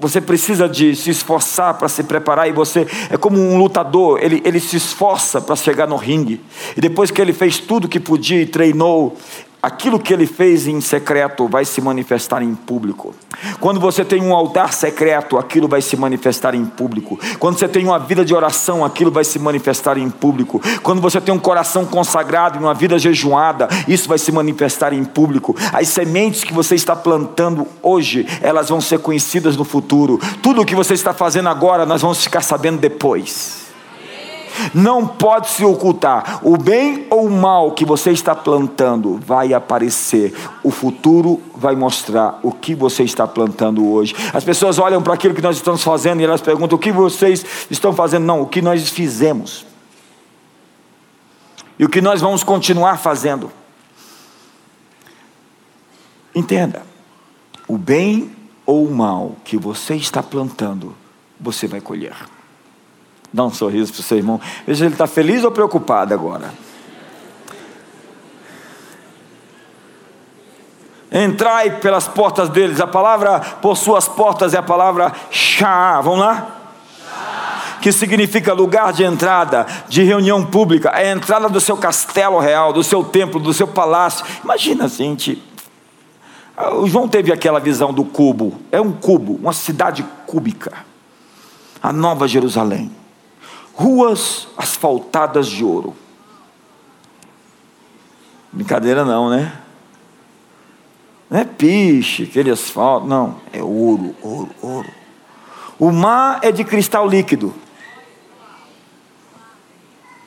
você 0.00 0.20
precisa 0.20 0.68
de 0.68 0.94
se 0.94 1.10
esforçar 1.10 1.74
para 1.74 1.88
se 1.88 2.02
preparar 2.04 2.48
e 2.48 2.52
você 2.52 2.86
é 3.10 3.16
como 3.16 3.38
um 3.38 3.58
lutador, 3.58 4.20
ele, 4.22 4.40
ele 4.44 4.60
se 4.60 4.76
esforça 4.76 5.40
para 5.40 5.56
chegar 5.56 5.86
no 5.86 5.96
ringue. 5.96 6.40
E 6.76 6.80
depois 6.80 7.10
que 7.10 7.20
ele 7.20 7.32
fez 7.32 7.58
tudo 7.58 7.88
que 7.88 7.98
podia 7.98 8.40
e 8.40 8.46
treinou, 8.46 9.16
aquilo 9.62 9.98
que 9.98 10.12
ele 10.12 10.26
fez 10.26 10.66
em 10.66 10.80
secreto 10.80 11.48
vai 11.48 11.64
se 11.64 11.80
manifestar 11.80 12.42
em 12.42 12.54
público. 12.54 13.14
Quando 13.60 13.80
você 13.80 14.04
tem 14.04 14.22
um 14.22 14.34
altar 14.34 14.72
secreto, 14.72 15.38
aquilo 15.38 15.68
vai 15.68 15.82
se 15.82 15.96
manifestar 15.96 16.54
em 16.54 16.64
público. 16.64 17.18
Quando 17.38 17.58
você 17.58 17.68
tem 17.68 17.84
uma 17.84 17.98
vida 17.98 18.24
de 18.24 18.34
oração, 18.34 18.84
aquilo 18.84 19.10
vai 19.10 19.24
se 19.24 19.38
manifestar 19.38 19.98
em 19.98 20.08
público. 20.10 20.60
Quando 20.82 21.00
você 21.00 21.20
tem 21.20 21.34
um 21.34 21.38
coração 21.38 21.84
consagrado 21.84 22.56
e 22.56 22.60
uma 22.60 22.74
vida 22.74 22.98
jejuada, 22.98 23.68
isso 23.86 24.08
vai 24.08 24.18
se 24.18 24.32
manifestar 24.32 24.92
em 24.92 25.04
público. 25.04 25.56
As 25.72 25.88
sementes 25.88 26.44
que 26.44 26.52
você 26.52 26.74
está 26.74 26.94
plantando 26.94 27.66
hoje, 27.82 28.26
elas 28.40 28.68
vão 28.68 28.80
ser 28.80 28.98
conhecidas 29.00 29.56
no 29.56 29.64
futuro. 29.64 30.20
Tudo 30.42 30.62
o 30.62 30.64
que 30.64 30.74
você 30.74 30.94
está 30.94 31.12
fazendo 31.12 31.48
agora, 31.48 31.84
nós 31.84 32.02
vamos 32.02 32.22
ficar 32.22 32.40
sabendo 32.40 32.78
depois 32.78 33.67
não 34.74 35.06
pode 35.06 35.48
se 35.48 35.64
ocultar. 35.64 36.40
O 36.42 36.56
bem 36.56 37.06
ou 37.10 37.26
o 37.26 37.30
mal 37.30 37.72
que 37.72 37.84
você 37.84 38.10
está 38.10 38.34
plantando 38.34 39.18
vai 39.24 39.52
aparecer. 39.52 40.34
O 40.62 40.70
futuro 40.70 41.40
vai 41.54 41.74
mostrar 41.74 42.38
o 42.42 42.52
que 42.52 42.74
você 42.74 43.02
está 43.02 43.26
plantando 43.26 43.86
hoje. 43.86 44.14
As 44.32 44.44
pessoas 44.44 44.78
olham 44.78 45.02
para 45.02 45.14
aquilo 45.14 45.34
que 45.34 45.42
nós 45.42 45.56
estamos 45.56 45.82
fazendo 45.82 46.20
e 46.20 46.24
elas 46.24 46.40
perguntam: 46.40 46.76
o 46.76 46.80
que 46.80 46.92
vocês 46.92 47.44
estão 47.70 47.92
fazendo? 47.92 48.24
Não, 48.24 48.42
o 48.42 48.46
que 48.46 48.62
nós 48.62 48.88
fizemos. 48.88 49.66
E 51.78 51.84
o 51.84 51.88
que 51.88 52.00
nós 52.00 52.20
vamos 52.20 52.42
continuar 52.42 52.98
fazendo. 52.98 53.50
Entenda: 56.34 56.82
o 57.66 57.76
bem 57.76 58.32
ou 58.66 58.86
o 58.86 58.94
mal 58.94 59.36
que 59.44 59.56
você 59.56 59.94
está 59.94 60.22
plantando, 60.22 60.94
você 61.40 61.66
vai 61.66 61.80
colher. 61.80 62.14
Dá 63.32 63.44
um 63.44 63.50
sorriso 63.50 63.92
para 63.92 64.00
o 64.00 64.02
seu 64.02 64.18
irmão. 64.18 64.40
Veja 64.66 64.86
ele 64.86 64.94
está 64.94 65.06
feliz 65.06 65.44
ou 65.44 65.50
preocupado 65.50 66.14
agora. 66.14 66.52
Entrai 71.10 71.78
pelas 71.78 72.06
portas 72.06 72.48
deles. 72.48 72.80
A 72.80 72.86
palavra 72.86 73.40
por 73.40 73.76
suas 73.76 74.06
portas 74.06 74.54
é 74.54 74.58
a 74.58 74.62
palavra 74.62 75.12
chá. 75.30 76.00
Vamos 76.00 76.20
lá? 76.20 76.54
que 77.80 77.92
significa 77.92 78.52
lugar 78.52 78.92
de 78.92 79.04
entrada, 79.04 79.64
de 79.88 80.02
reunião 80.02 80.44
pública, 80.44 80.90
é 80.90 81.10
a 81.10 81.12
entrada 81.14 81.48
do 81.48 81.60
seu 81.60 81.76
castelo 81.76 82.38
real, 82.38 82.72
do 82.72 82.82
seu 82.82 83.04
templo, 83.04 83.38
do 83.40 83.54
seu 83.54 83.68
palácio. 83.68 84.26
Imagina, 84.42 84.88
gente, 84.88 85.42
O 86.72 86.88
João 86.88 87.06
teve 87.06 87.32
aquela 87.32 87.60
visão 87.60 87.92
do 87.92 88.04
cubo. 88.04 88.60
É 88.72 88.80
um 88.80 88.90
cubo, 88.90 89.34
uma 89.34 89.52
cidade 89.52 90.04
cúbica. 90.26 90.72
A 91.80 91.92
Nova 91.92 92.26
Jerusalém. 92.26 92.90
Ruas 93.78 94.48
asfaltadas 94.56 95.46
de 95.46 95.64
ouro. 95.64 95.94
Brincadeira 98.52 99.04
não, 99.04 99.30
né? 99.30 99.56
Não 101.30 101.38
é 101.38 101.44
piche, 101.44 102.24
aquele 102.24 102.50
asfalto, 102.50 103.06
não. 103.06 103.40
É 103.52 103.62
ouro, 103.62 104.16
ouro, 104.20 104.50
ouro. 104.60 104.90
O 105.78 105.92
mar 105.92 106.40
é 106.42 106.50
de 106.50 106.64
cristal 106.64 107.06
líquido. 107.06 107.54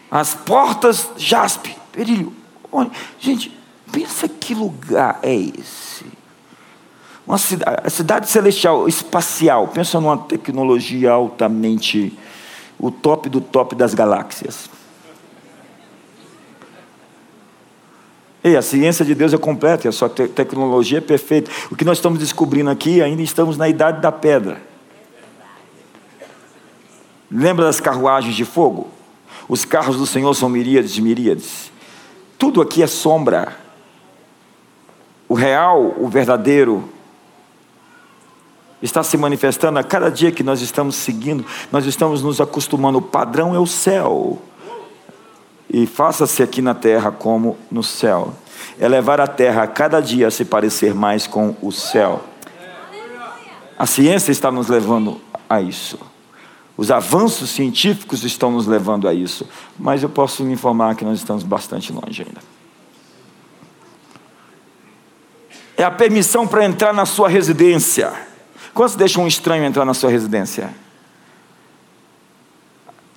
As 0.10 0.34
portas, 0.34 1.10
jaspe, 1.18 1.76
perilho. 1.92 2.34
Olha, 2.72 2.90
gente, 3.20 3.52
pensa 3.92 4.30
que 4.30 4.56
lugar 4.56 5.20
é 5.22 5.34
esse? 5.34 6.06
Uma 7.28 7.38
cidade, 7.38 7.82
a 7.84 7.90
cidade 7.90 8.30
celestial, 8.30 8.88
espacial. 8.88 9.68
Pensa 9.68 10.00
numa 10.00 10.18
tecnologia 10.18 11.12
altamente, 11.12 12.18
o 12.82 12.90
top 12.90 13.30
do 13.30 13.40
top 13.40 13.76
das 13.76 13.94
galáxias. 13.94 14.68
E 18.44 18.58
a 18.58 18.62
ciência 18.64 19.06
de 19.06 19.14
Deus 19.14 19.34
é 19.34 19.38
completa, 19.38 19.88
a 19.88 19.92
sua 19.92 20.10
te 20.10 20.28
tecnologia 20.28 20.98
é 20.98 21.02
perfeita. 21.02 21.52
O 21.70 21.76
que 21.76 21.86
nós 21.86 22.00
estamos 22.00 22.18
descobrindo 22.18 22.72
aqui, 22.72 23.00
ainda 23.00 23.22
estamos 23.22 23.56
na 23.56 23.70
idade 23.70 24.02
da 24.02 24.12
pedra. 24.12 24.60
Lembra 27.30 27.66
das 27.66 27.80
carruagens 27.80 28.36
de 28.36 28.44
fogo? 28.44 28.90
Os 29.48 29.64
carros 29.64 29.98
do 29.98 30.08
Senhor 30.08 30.34
são 30.34 30.50
miríades 30.50 30.98
e 30.98 31.02
miríades. 31.02 31.72
Tudo 32.40 32.62
aqui 32.64 32.82
é 32.82 32.88
sombra. 32.88 33.56
O 35.30 35.36
real, 35.36 35.94
o 36.00 36.08
verdadeiro, 36.08 36.90
está 38.82 39.04
se 39.04 39.18
manifestando 39.18 39.78
a 39.80 39.84
cada 39.84 40.10
dia 40.10 40.32
que 40.32 40.44
nós 40.44 40.62
estamos 40.62 40.96
seguindo, 40.96 41.46
nós 41.72 41.86
estamos 41.86 42.22
nos 42.22 42.42
acostumando. 42.42 42.98
O 42.98 43.02
padrão 43.02 43.56
é 43.56 43.60
o 43.60 43.68
céu 43.68 44.42
e 45.74 45.86
faça-se 45.86 46.44
aqui 46.44 46.62
na 46.62 46.74
terra 46.74 47.12
como 47.12 47.58
no 47.72 47.84
céu. 47.84 48.34
É 48.80 48.88
levar 48.88 49.22
a 49.22 49.28
terra 49.28 49.64
a 49.64 49.68
cada 49.68 50.02
dia 50.02 50.28
a 50.28 50.32
se 50.32 50.44
parecer 50.44 50.94
mais 50.94 51.26
com 51.26 51.56
o 51.62 51.72
céu. 51.72 52.22
A 53.78 53.86
ciência 53.86 54.32
está 54.32 54.52
nos 54.52 54.68
levando 54.68 55.20
a 55.50 55.62
isso. 55.62 55.98
Os 56.78 56.92
avanços 56.92 57.50
científicos 57.52 58.24
estão 58.24 58.52
nos 58.52 58.68
levando 58.68 59.08
a 59.08 59.14
isso. 59.14 59.48
Mas 59.80 60.04
eu 60.04 60.10
posso 60.10 60.44
me 60.44 60.54
informar 60.54 60.96
que 60.96 61.06
nós 61.06 61.20
estamos 61.20 61.44
bastante 61.44 61.92
longe 61.92 62.24
ainda. 62.24 62.42
É 65.78 65.84
a 65.84 65.92
permissão 65.92 66.46
para 66.46 66.66
entrar 66.66 66.94
na 66.94 67.06
sua 67.06 67.28
residência. 67.28 68.12
Quantos 68.74 68.96
deixam 68.96 69.24
um 69.24 69.28
estranho 69.28 69.64
entrar 69.64 69.86
na 69.86 69.94
sua 69.94 70.10
residência? 70.10 70.74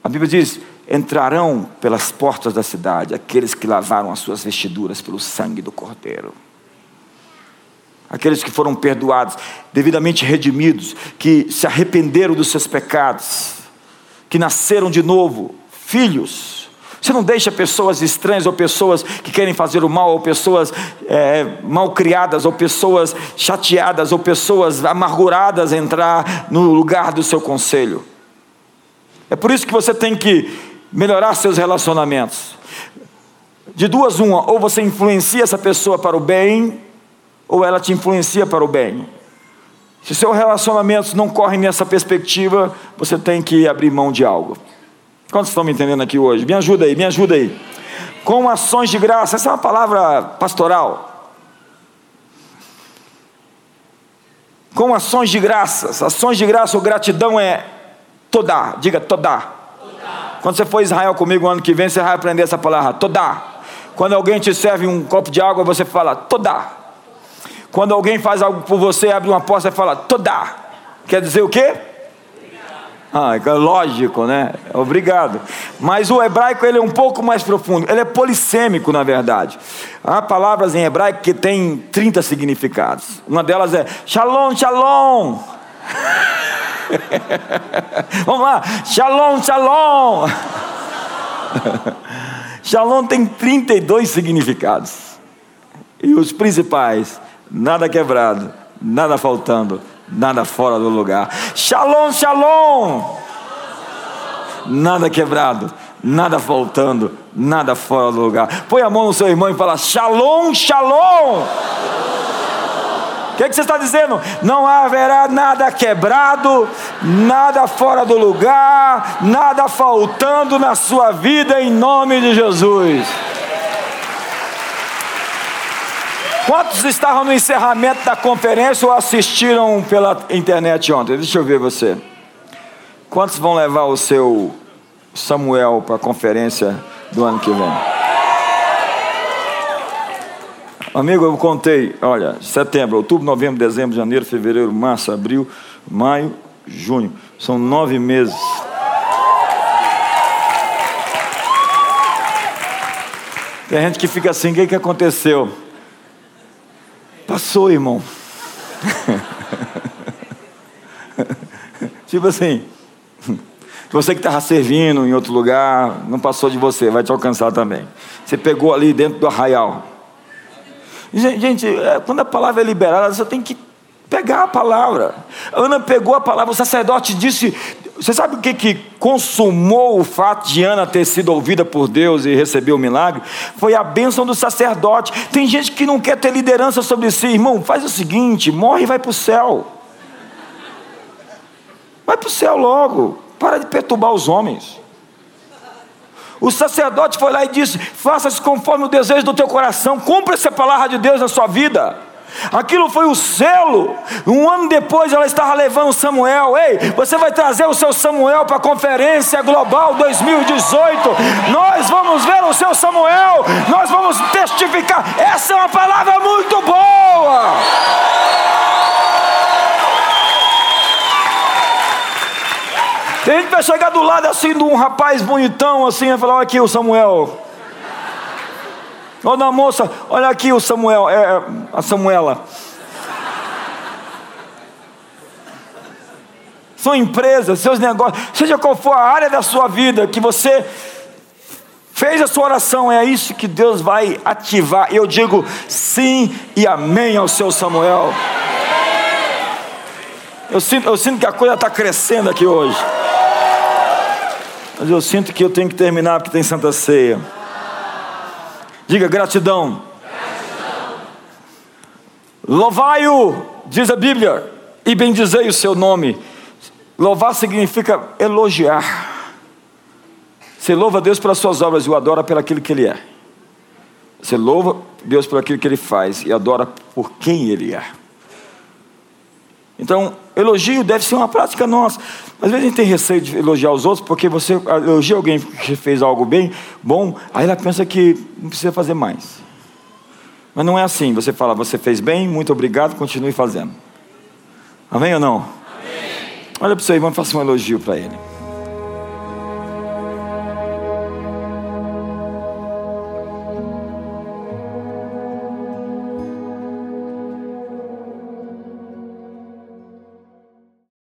A 0.03 0.09
Bíblia 0.09 0.29
diz: 0.29 0.61
entrarão 0.89 1.69
pelas 1.81 2.13
portas 2.13 2.53
da 2.53 2.63
cidade 2.63 3.15
aqueles 3.15 3.55
que 3.55 3.67
lavaram 3.67 4.13
as 4.13 4.19
suas 4.19 4.45
vestiduras 4.45 5.01
pelo 5.01 5.19
sangue 5.19 5.63
do 5.63 5.73
Cordeiro. 5.73 6.35
Aqueles 8.11 8.45
que 8.45 8.51
foram 8.51 8.75
perdoados, 8.75 9.37
devidamente 9.73 10.25
redimidos, 10.25 10.95
que 11.19 11.51
se 11.51 11.67
arrependeram 11.67 12.35
dos 12.35 12.49
seus 12.49 12.67
pecados, 12.67 13.55
que 14.29 14.39
nasceram 14.39 14.91
de 14.91 15.03
novo, 15.03 15.55
filhos. 15.71 16.64
Você 17.05 17.13
não 17.13 17.23
deixa 17.23 17.53
pessoas 17.53 18.01
estranhas, 18.01 18.47
ou 18.47 18.53
pessoas 18.55 19.03
que 19.03 19.31
querem 19.31 19.53
fazer 19.53 19.85
o 19.85 19.91
mal, 19.91 20.13
ou 20.13 20.21
pessoas 20.21 20.73
é, 21.07 21.47
mal 21.63 21.91
criadas, 21.91 22.47
ou 22.47 22.53
pessoas 22.53 23.15
chateadas, 23.37 24.11
ou 24.11 24.19
pessoas 24.19 24.83
amarguradas 24.83 25.75
entrar 25.75 26.47
no 26.51 26.73
lugar 26.73 27.13
do 27.13 27.23
seu 27.23 27.43
conselho. 27.43 28.03
É 29.29 29.37
por 29.37 29.51
isso 29.51 29.67
que 29.67 29.73
você 29.75 29.93
tem 29.93 30.17
que 30.17 30.51
melhorar 30.91 31.35
seus 31.35 31.59
relacionamentos. 31.59 32.57
De 33.75 33.87
duas, 33.87 34.19
uma, 34.19 34.51
ou 34.51 34.59
você 34.59 34.81
influencia 34.81 35.43
essa 35.43 35.59
pessoa 35.59 35.99
para 35.99 36.17
o 36.17 36.21
bem, 36.21 36.81
ou 37.47 37.63
ela 37.63 37.79
te 37.79 37.93
influencia 37.93 38.47
para 38.47 38.65
o 38.65 38.69
bem. 38.69 39.07
Se 40.03 40.15
seus 40.15 40.35
relacionamentos 40.35 41.13
não 41.13 41.29
correm 41.29 41.61
nessa 41.61 41.85
perspectiva, 41.85 42.75
você 42.97 43.19
tem 43.19 43.43
que 43.43 43.69
abrir 43.69 43.91
mão 43.91 44.11
de 44.11 44.25
algo. 44.25 44.57
Quantos 45.31 45.49
estão 45.49 45.65
me 45.65 45.73
entendendo 45.73 46.03
aqui 46.03 46.19
hoje? 46.19 46.45
Me 46.45 46.55
ajuda 46.55 46.85
aí, 46.85 46.95
me 46.95 47.05
ajuda 47.05 47.35
aí. 47.35 47.61
Com 48.25 48.49
ações 48.49 48.91
de 48.91 48.99
graça, 48.99 49.37
essa 49.37 49.49
é 49.49 49.53
uma 49.53 49.59
palavra 49.59 50.23
pastoral. 50.23 51.33
Com 54.75 54.95
ações 54.95 55.31
de 55.31 55.39
graças, 55.39 56.03
ações 56.03 56.37
de 56.37 56.47
graça 56.47 56.77
ou 56.77 56.83
gratidão 56.83 57.39
é 57.39 57.65
toda, 58.31 58.77
diga 58.79 59.01
toda. 59.01 59.43
Quando 60.43 60.57
você 60.57 60.65
for 60.65 60.79
a 60.79 60.83
Israel 60.83 61.15
comigo 61.15 61.47
ano 61.47 61.63
que 61.63 61.73
vem, 61.73 61.89
você 61.89 62.01
vai 62.01 62.15
aprender 62.15 62.43
essa 62.43 62.59
palavra, 62.59 62.93
toda. 62.95 63.41
Quando 63.95 64.15
alguém 64.15 64.41
te 64.41 64.53
serve 64.55 64.87
um 64.87 65.05
copo 65.05 65.31
de 65.31 65.41
água, 65.41 65.63
você 65.63 65.85
fala, 65.85 66.17
toda. 66.17 66.67
Quando 67.71 67.95
alguém 67.95 68.19
faz 68.19 68.43
algo 68.43 68.63
por 68.63 68.79
você, 68.79 69.11
abre 69.11 69.29
uma 69.29 69.41
porta, 69.41 69.71
você 69.71 69.71
fala, 69.71 69.95
toda. 69.95 70.55
Quer 71.07 71.21
dizer 71.21 71.43
o 71.43 71.49
quê? 71.49 71.75
Ah, 73.17 73.37
é 73.37 73.53
lógico, 73.53 74.27
né? 74.27 74.55
Obrigado. 74.73 75.41
Mas 75.79 76.11
o 76.11 76.21
hebraico 76.21 76.67
ele 76.67 76.79
é 76.79 76.83
um 76.83 76.91
pouco 76.91 77.23
mais 77.23 77.45
profundo. 77.45 77.89
Ele 77.89 78.01
é 78.01 78.05
polissêmico, 78.05 78.91
na 78.91 79.05
verdade. 79.05 79.57
Há 80.03 80.21
palavras 80.21 80.75
em 80.75 80.83
hebraico 80.83 81.21
que 81.21 81.33
têm 81.33 81.77
30 81.93 82.21
significados. 82.23 83.23
Uma 83.29 83.45
delas 83.45 83.73
é 83.73 83.87
shalom, 84.05 84.57
shalom. 84.57 85.39
Vamos 88.27 88.41
lá, 88.41 88.61
shalom, 88.85 89.41
shalom. 89.41 90.29
shalom 92.65 93.07
tem 93.07 93.27
32 93.27 94.11
significados. 94.11 95.21
E 96.03 96.15
os 96.15 96.33
principais: 96.33 97.21
nada 97.49 97.89
quebrado, 97.89 98.53
nada 98.83 99.17
faltando, 99.17 99.81
nada 100.09 100.45
fora 100.45 100.79
do 100.79 100.89
lugar. 100.89 101.29
Shalom, 101.55 102.13
shalom. 102.13 103.17
Nada 104.67 105.11
quebrado, 105.11 105.71
nada 106.03 106.39
faltando, 106.39 107.13
nada 107.35 107.75
fora 107.75 108.11
do 108.13 108.21
lugar. 108.21 108.65
Põe 108.69 108.83
a 108.83 108.91
mão 108.91 109.07
no 109.07 109.13
seu 109.13 109.29
irmão 109.29 109.51
e 109.51 109.55
fala: 109.55 109.77
Shalom, 109.77 110.55
shalom. 110.55 111.43
O 113.33 113.37
que, 113.37 113.49
que, 113.49 113.55
você 113.55 113.63
está 113.63 113.77
dizendo? 113.77 114.21
Não 114.43 114.65
haverá 114.65 115.27
nada 115.27 115.71
quebrado, 115.73 116.69
nada 117.03 117.67
fora 117.67 118.07
do 118.07 118.17
lugar, 118.17 119.19
nada 119.23 119.69
faltando 119.69 120.57
na 120.57 120.77
sua 120.77 121.11
vida, 121.11 121.61
em 121.61 121.69
nome 121.69 122.21
de 122.21 122.33
Jesus. 122.33 123.05
Quantos 126.55 126.85
estavam 126.85 127.25
no 127.25 127.33
encerramento 127.33 128.05
da 128.05 128.15
conferência 128.15 128.87
ou 128.87 128.95
assistiram 128.95 129.85
pela 129.91 130.25
internet 130.31 130.93
ontem? 130.93 131.17
Deixa 131.17 131.37
eu 131.37 131.43
ver 131.43 131.59
você. 131.59 131.97
Quantos 133.11 133.41
vão 133.41 133.55
levar 133.55 133.87
o 133.87 133.97
seu 133.97 134.55
Samuel 135.13 135.83
para 135.85 135.97
a 135.97 135.99
conferência 135.99 136.77
do 137.11 137.25
ano 137.25 137.41
que 137.41 137.51
vem? 137.51 137.73
Amigo, 140.95 141.25
eu 141.25 141.37
contei, 141.37 141.97
olha, 142.01 142.37
setembro, 142.41 142.99
outubro, 142.99 143.27
novembro, 143.27 143.59
dezembro, 143.59 143.97
janeiro, 143.97 144.25
fevereiro, 144.25 144.73
março, 144.73 145.11
abril, 145.11 145.51
maio, 145.91 146.37
junho. 146.69 147.13
São 147.37 147.59
nove 147.59 147.99
meses. 147.99 148.39
Tem 153.69 153.81
gente 153.81 153.99
que 153.99 154.07
fica 154.07 154.31
assim, 154.31 154.53
o 154.53 154.55
que, 154.55 154.69
que 154.69 154.77
aconteceu? 154.77 155.64
Passou, 157.35 157.69
irmão. 157.69 158.01
tipo 162.07 162.29
assim, 162.29 162.65
você 163.91 164.15
que 164.15 164.21
estava 164.21 164.41
servindo 164.41 165.05
em 165.05 165.13
outro 165.13 165.33
lugar, 165.33 166.05
não 166.07 166.21
passou 166.21 166.49
de 166.49 166.57
você, 166.57 166.91
vai 166.91 167.03
te 167.03 167.11
alcançar 167.11 167.51
também. 167.51 167.89
Você 168.25 168.37
pegou 168.37 168.73
ali 168.73 168.93
dentro 168.93 169.19
do 169.19 169.27
arraial. 169.27 169.85
Gente, 171.13 171.67
é, 171.67 171.99
quando 172.07 172.21
a 172.21 172.25
palavra 172.25 172.63
é 172.63 172.65
liberada, 172.65 173.13
você 173.13 173.25
tem 173.25 173.43
que 173.43 173.59
pegar 174.09 174.45
a 174.45 174.47
palavra. 174.47 175.17
Ana 175.53 175.81
pegou 175.81 176.15
a 176.15 176.21
palavra, 176.21 176.53
o 176.53 176.55
sacerdote 176.55 177.15
disse. 177.15 177.53
Você 177.97 178.13
sabe 178.13 178.35
o 178.35 178.41
que, 178.41 178.53
que 178.53 178.75
consumou 178.99 180.01
o 180.01 180.05
fato 180.05 180.49
de 180.49 180.65
Ana 180.65 180.87
ter 180.87 181.05
sido 181.05 181.33
ouvida 181.33 181.65
por 181.65 181.87
Deus 181.87 182.25
e 182.25 182.35
receber 182.35 182.73
o 182.73 182.79
milagre? 182.79 183.23
Foi 183.57 183.75
a 183.75 183.85
bênção 183.85 184.27
do 184.27 184.35
sacerdote. 184.35 185.13
Tem 185.29 185.47
gente 185.47 185.71
que 185.73 185.87
não 185.87 186.01
quer 186.01 186.17
ter 186.17 186.33
liderança 186.33 186.83
sobre 186.83 187.11
si, 187.13 187.29
irmão. 187.29 187.63
Faz 187.63 187.85
o 187.85 187.89
seguinte: 187.89 188.51
morre 188.51 188.83
e 188.83 188.87
vai 188.87 188.99
para 188.99 189.11
o 189.11 189.15
céu. 189.15 189.67
Vai 192.05 192.17
para 192.17 192.27
o 192.27 192.31
céu 192.31 192.57
logo. 192.57 193.23
Para 193.39 193.59
de 193.59 193.67
perturbar 193.67 194.13
os 194.13 194.29
homens. 194.29 194.81
O 196.41 196.51
sacerdote 196.51 197.17
foi 197.17 197.31
lá 197.31 197.45
e 197.45 197.49
disse: 197.49 197.79
Faça-se 197.79 198.41
conforme 198.41 198.87
o 198.87 198.89
desejo 198.89 199.23
do 199.23 199.35
teu 199.35 199.47
coração, 199.47 200.01
cumpra 200.01 200.35
essa 200.35 200.51
palavra 200.51 200.89
de 200.89 200.99
Deus 200.99 201.21
na 201.21 201.29
sua 201.29 201.47
vida. 201.47 201.97
Aquilo 202.53 202.91
foi 202.91 203.07
o 203.07 203.15
selo. 203.15 203.97
Um 204.27 204.49
ano 204.49 204.69
depois 204.69 205.13
ela 205.13 205.27
estava 205.27 205.55
levando 205.55 205.93
Samuel. 205.93 206.57
Ei, 206.57 206.91
você 206.91 207.17
vai 207.17 207.33
trazer 207.33 207.67
o 207.67 207.75
seu 207.75 207.93
Samuel 207.93 208.45
para 208.45 208.57
a 208.57 208.61
Conferência 208.61 209.43
Global 209.43 209.95
2018. 209.95 211.09
Nós 211.51 211.89
vamos 211.89 212.25
ver 212.25 212.43
o 212.45 212.53
seu 212.53 212.75
Samuel. 212.75 213.45
Nós 213.69 213.91
vamos 213.91 214.19
testificar. 214.33 215.05
Essa 215.19 215.53
é 215.53 215.57
uma 215.57 215.69
palavra 215.69 216.21
muito 216.21 216.63
boa. 216.63 217.55
Tem 223.25 223.37
gente 223.37 223.47
que 223.47 223.53
vai 223.53 223.63
chegar 223.63 223.91
do 223.91 224.03
lado 224.03 224.27
assim 224.27 224.53
de 224.53 224.63
um 224.63 224.75
rapaz 224.75 225.23
bonitão 225.23 225.87
assim 225.87 226.13
e 226.13 226.19
falar: 226.19 226.35
Olha 226.35 226.43
aqui 226.43 226.61
o 226.61 226.69
Samuel. 226.69 227.44
Olha 229.25 229.47
a 229.47 229.53
moça, 229.53 229.91
olha 230.11 230.29
aqui 230.29 230.53
o 230.53 230.61
Samuel, 230.61 231.09
é, 231.09 231.15
é, 231.15 231.43
a 231.73 231.81
Samuela. 231.81 232.45
São 236.77 236.95
empresas, 236.95 237.59
seus 237.61 237.79
negócios, 237.79 238.23
seja 238.35 238.59
qual 238.59 238.77
for 238.77 238.93
a 238.93 239.01
área 239.01 239.31
da 239.31 239.41
sua 239.41 239.67
vida 239.67 240.07
que 240.07 240.21
você 240.21 240.63
fez 241.95 242.21
a 242.21 242.27
sua 242.27 242.45
oração, 242.45 242.93
é 242.93 243.03
isso 243.03 243.33
que 243.33 243.49
Deus 243.49 243.81
vai 243.81 244.21
ativar. 244.23 244.93
Eu 244.93 245.07
digo 245.07 245.43
sim 245.67 246.39
e 246.55 246.67
amém 246.67 247.17
ao 247.17 247.27
seu 247.27 247.51
Samuel. 247.51 248.13
Eu 250.51 250.61
sinto, 250.61 250.87
eu 250.87 250.97
sinto 250.99 251.19
que 251.19 251.27
a 251.27 251.33
coisa 251.33 251.55
está 251.55 251.71
crescendo 251.71 252.29
aqui 252.29 252.45
hoje. 252.45 252.77
Mas 254.79 254.91
eu 254.91 255.01
sinto 255.01 255.33
que 255.33 255.43
eu 255.43 255.49
tenho 255.49 255.71
que 255.71 255.75
terminar 255.75 256.21
porque 256.21 256.31
tem 256.31 256.43
Santa 256.43 256.71
Ceia. 256.73 257.19
Diga 258.87 259.09
gratidão. 259.09 259.83
gratidão. 260.01 261.01
Louvai-o, 262.47 263.47
diz 263.67 263.91
a 263.91 263.97
Bíblia, 263.97 264.53
e 264.85 264.95
bendizei 264.95 265.49
o 265.49 265.53
seu 265.53 265.75
nome. 265.75 266.19
Louvar 266.99 267.35
significa 267.35 268.09
elogiar. 268.19 269.13
Você 270.59 270.75
louva 270.75 271.01
Deus 271.01 271.19
pelas 271.19 271.39
suas 271.39 271.61
obras 271.61 271.85
e 271.85 271.91
o 271.91 271.97
adora 271.97 272.23
pelo 272.23 272.41
aquilo 272.41 272.61
que 272.61 272.73
Ele 272.73 272.87
é. 272.87 272.99
Você 274.23 274.37
louva 274.37 274.77
Deus 275.05 275.27
por 275.27 275.39
aquilo 275.39 275.59
que 275.59 275.69
Ele 275.69 275.77
faz 275.77 276.23
e 276.23 276.33
adora 276.33 276.67
por 276.95 277.13
quem 277.13 277.51
Ele 277.51 277.75
é. 277.75 277.85
Então, 279.79 280.17
elogio 280.37 280.83
deve 280.83 281.05
ser 281.05 281.15
uma 281.15 281.29
prática 281.29 281.67
nossa. 281.67 281.99
Às 282.41 282.51
vezes 282.51 282.65
a 282.65 282.69
gente 282.69 282.77
tem 282.77 282.87
receio 282.87 283.21
de 283.21 283.37
elogiar 283.37 283.73
os 283.73 283.85
outros, 283.85 284.07
porque 284.07 284.29
você 284.29 284.55
elogia 284.55 285.17
alguém 285.17 285.39
que 285.39 285.77
fez 285.77 286.03
algo 286.03 286.25
bem, 286.25 286.51
bom, 286.83 287.17
aí 287.33 287.45
ela 287.45 287.57
pensa 287.57 287.85
que 287.87 288.19
não 288.41 288.49
precisa 288.49 288.73
fazer 288.73 288.95
mais. 288.95 289.43
Mas 290.55 290.65
não 290.65 290.79
é 290.79 290.83
assim. 290.83 291.13
Você 291.15 291.33
fala, 291.33 291.55
você 291.55 291.79
fez 291.79 292.01
bem, 292.01 292.29
muito 292.29 292.53
obrigado, 292.53 292.97
continue 292.97 293.33
fazendo. 293.33 293.73
Amém 294.91 295.15
ou 295.15 295.21
não? 295.21 295.37
Amém. 295.37 295.47
Olha 296.61 296.77
para 296.77 296.83
o 296.83 296.85
seu 296.85 296.95
irmão 296.95 297.11
e 297.11 297.15
faça 297.15 297.37
um 297.37 297.41
elogio 297.41 297.81
para 297.81 297.97
ele. 297.97 298.24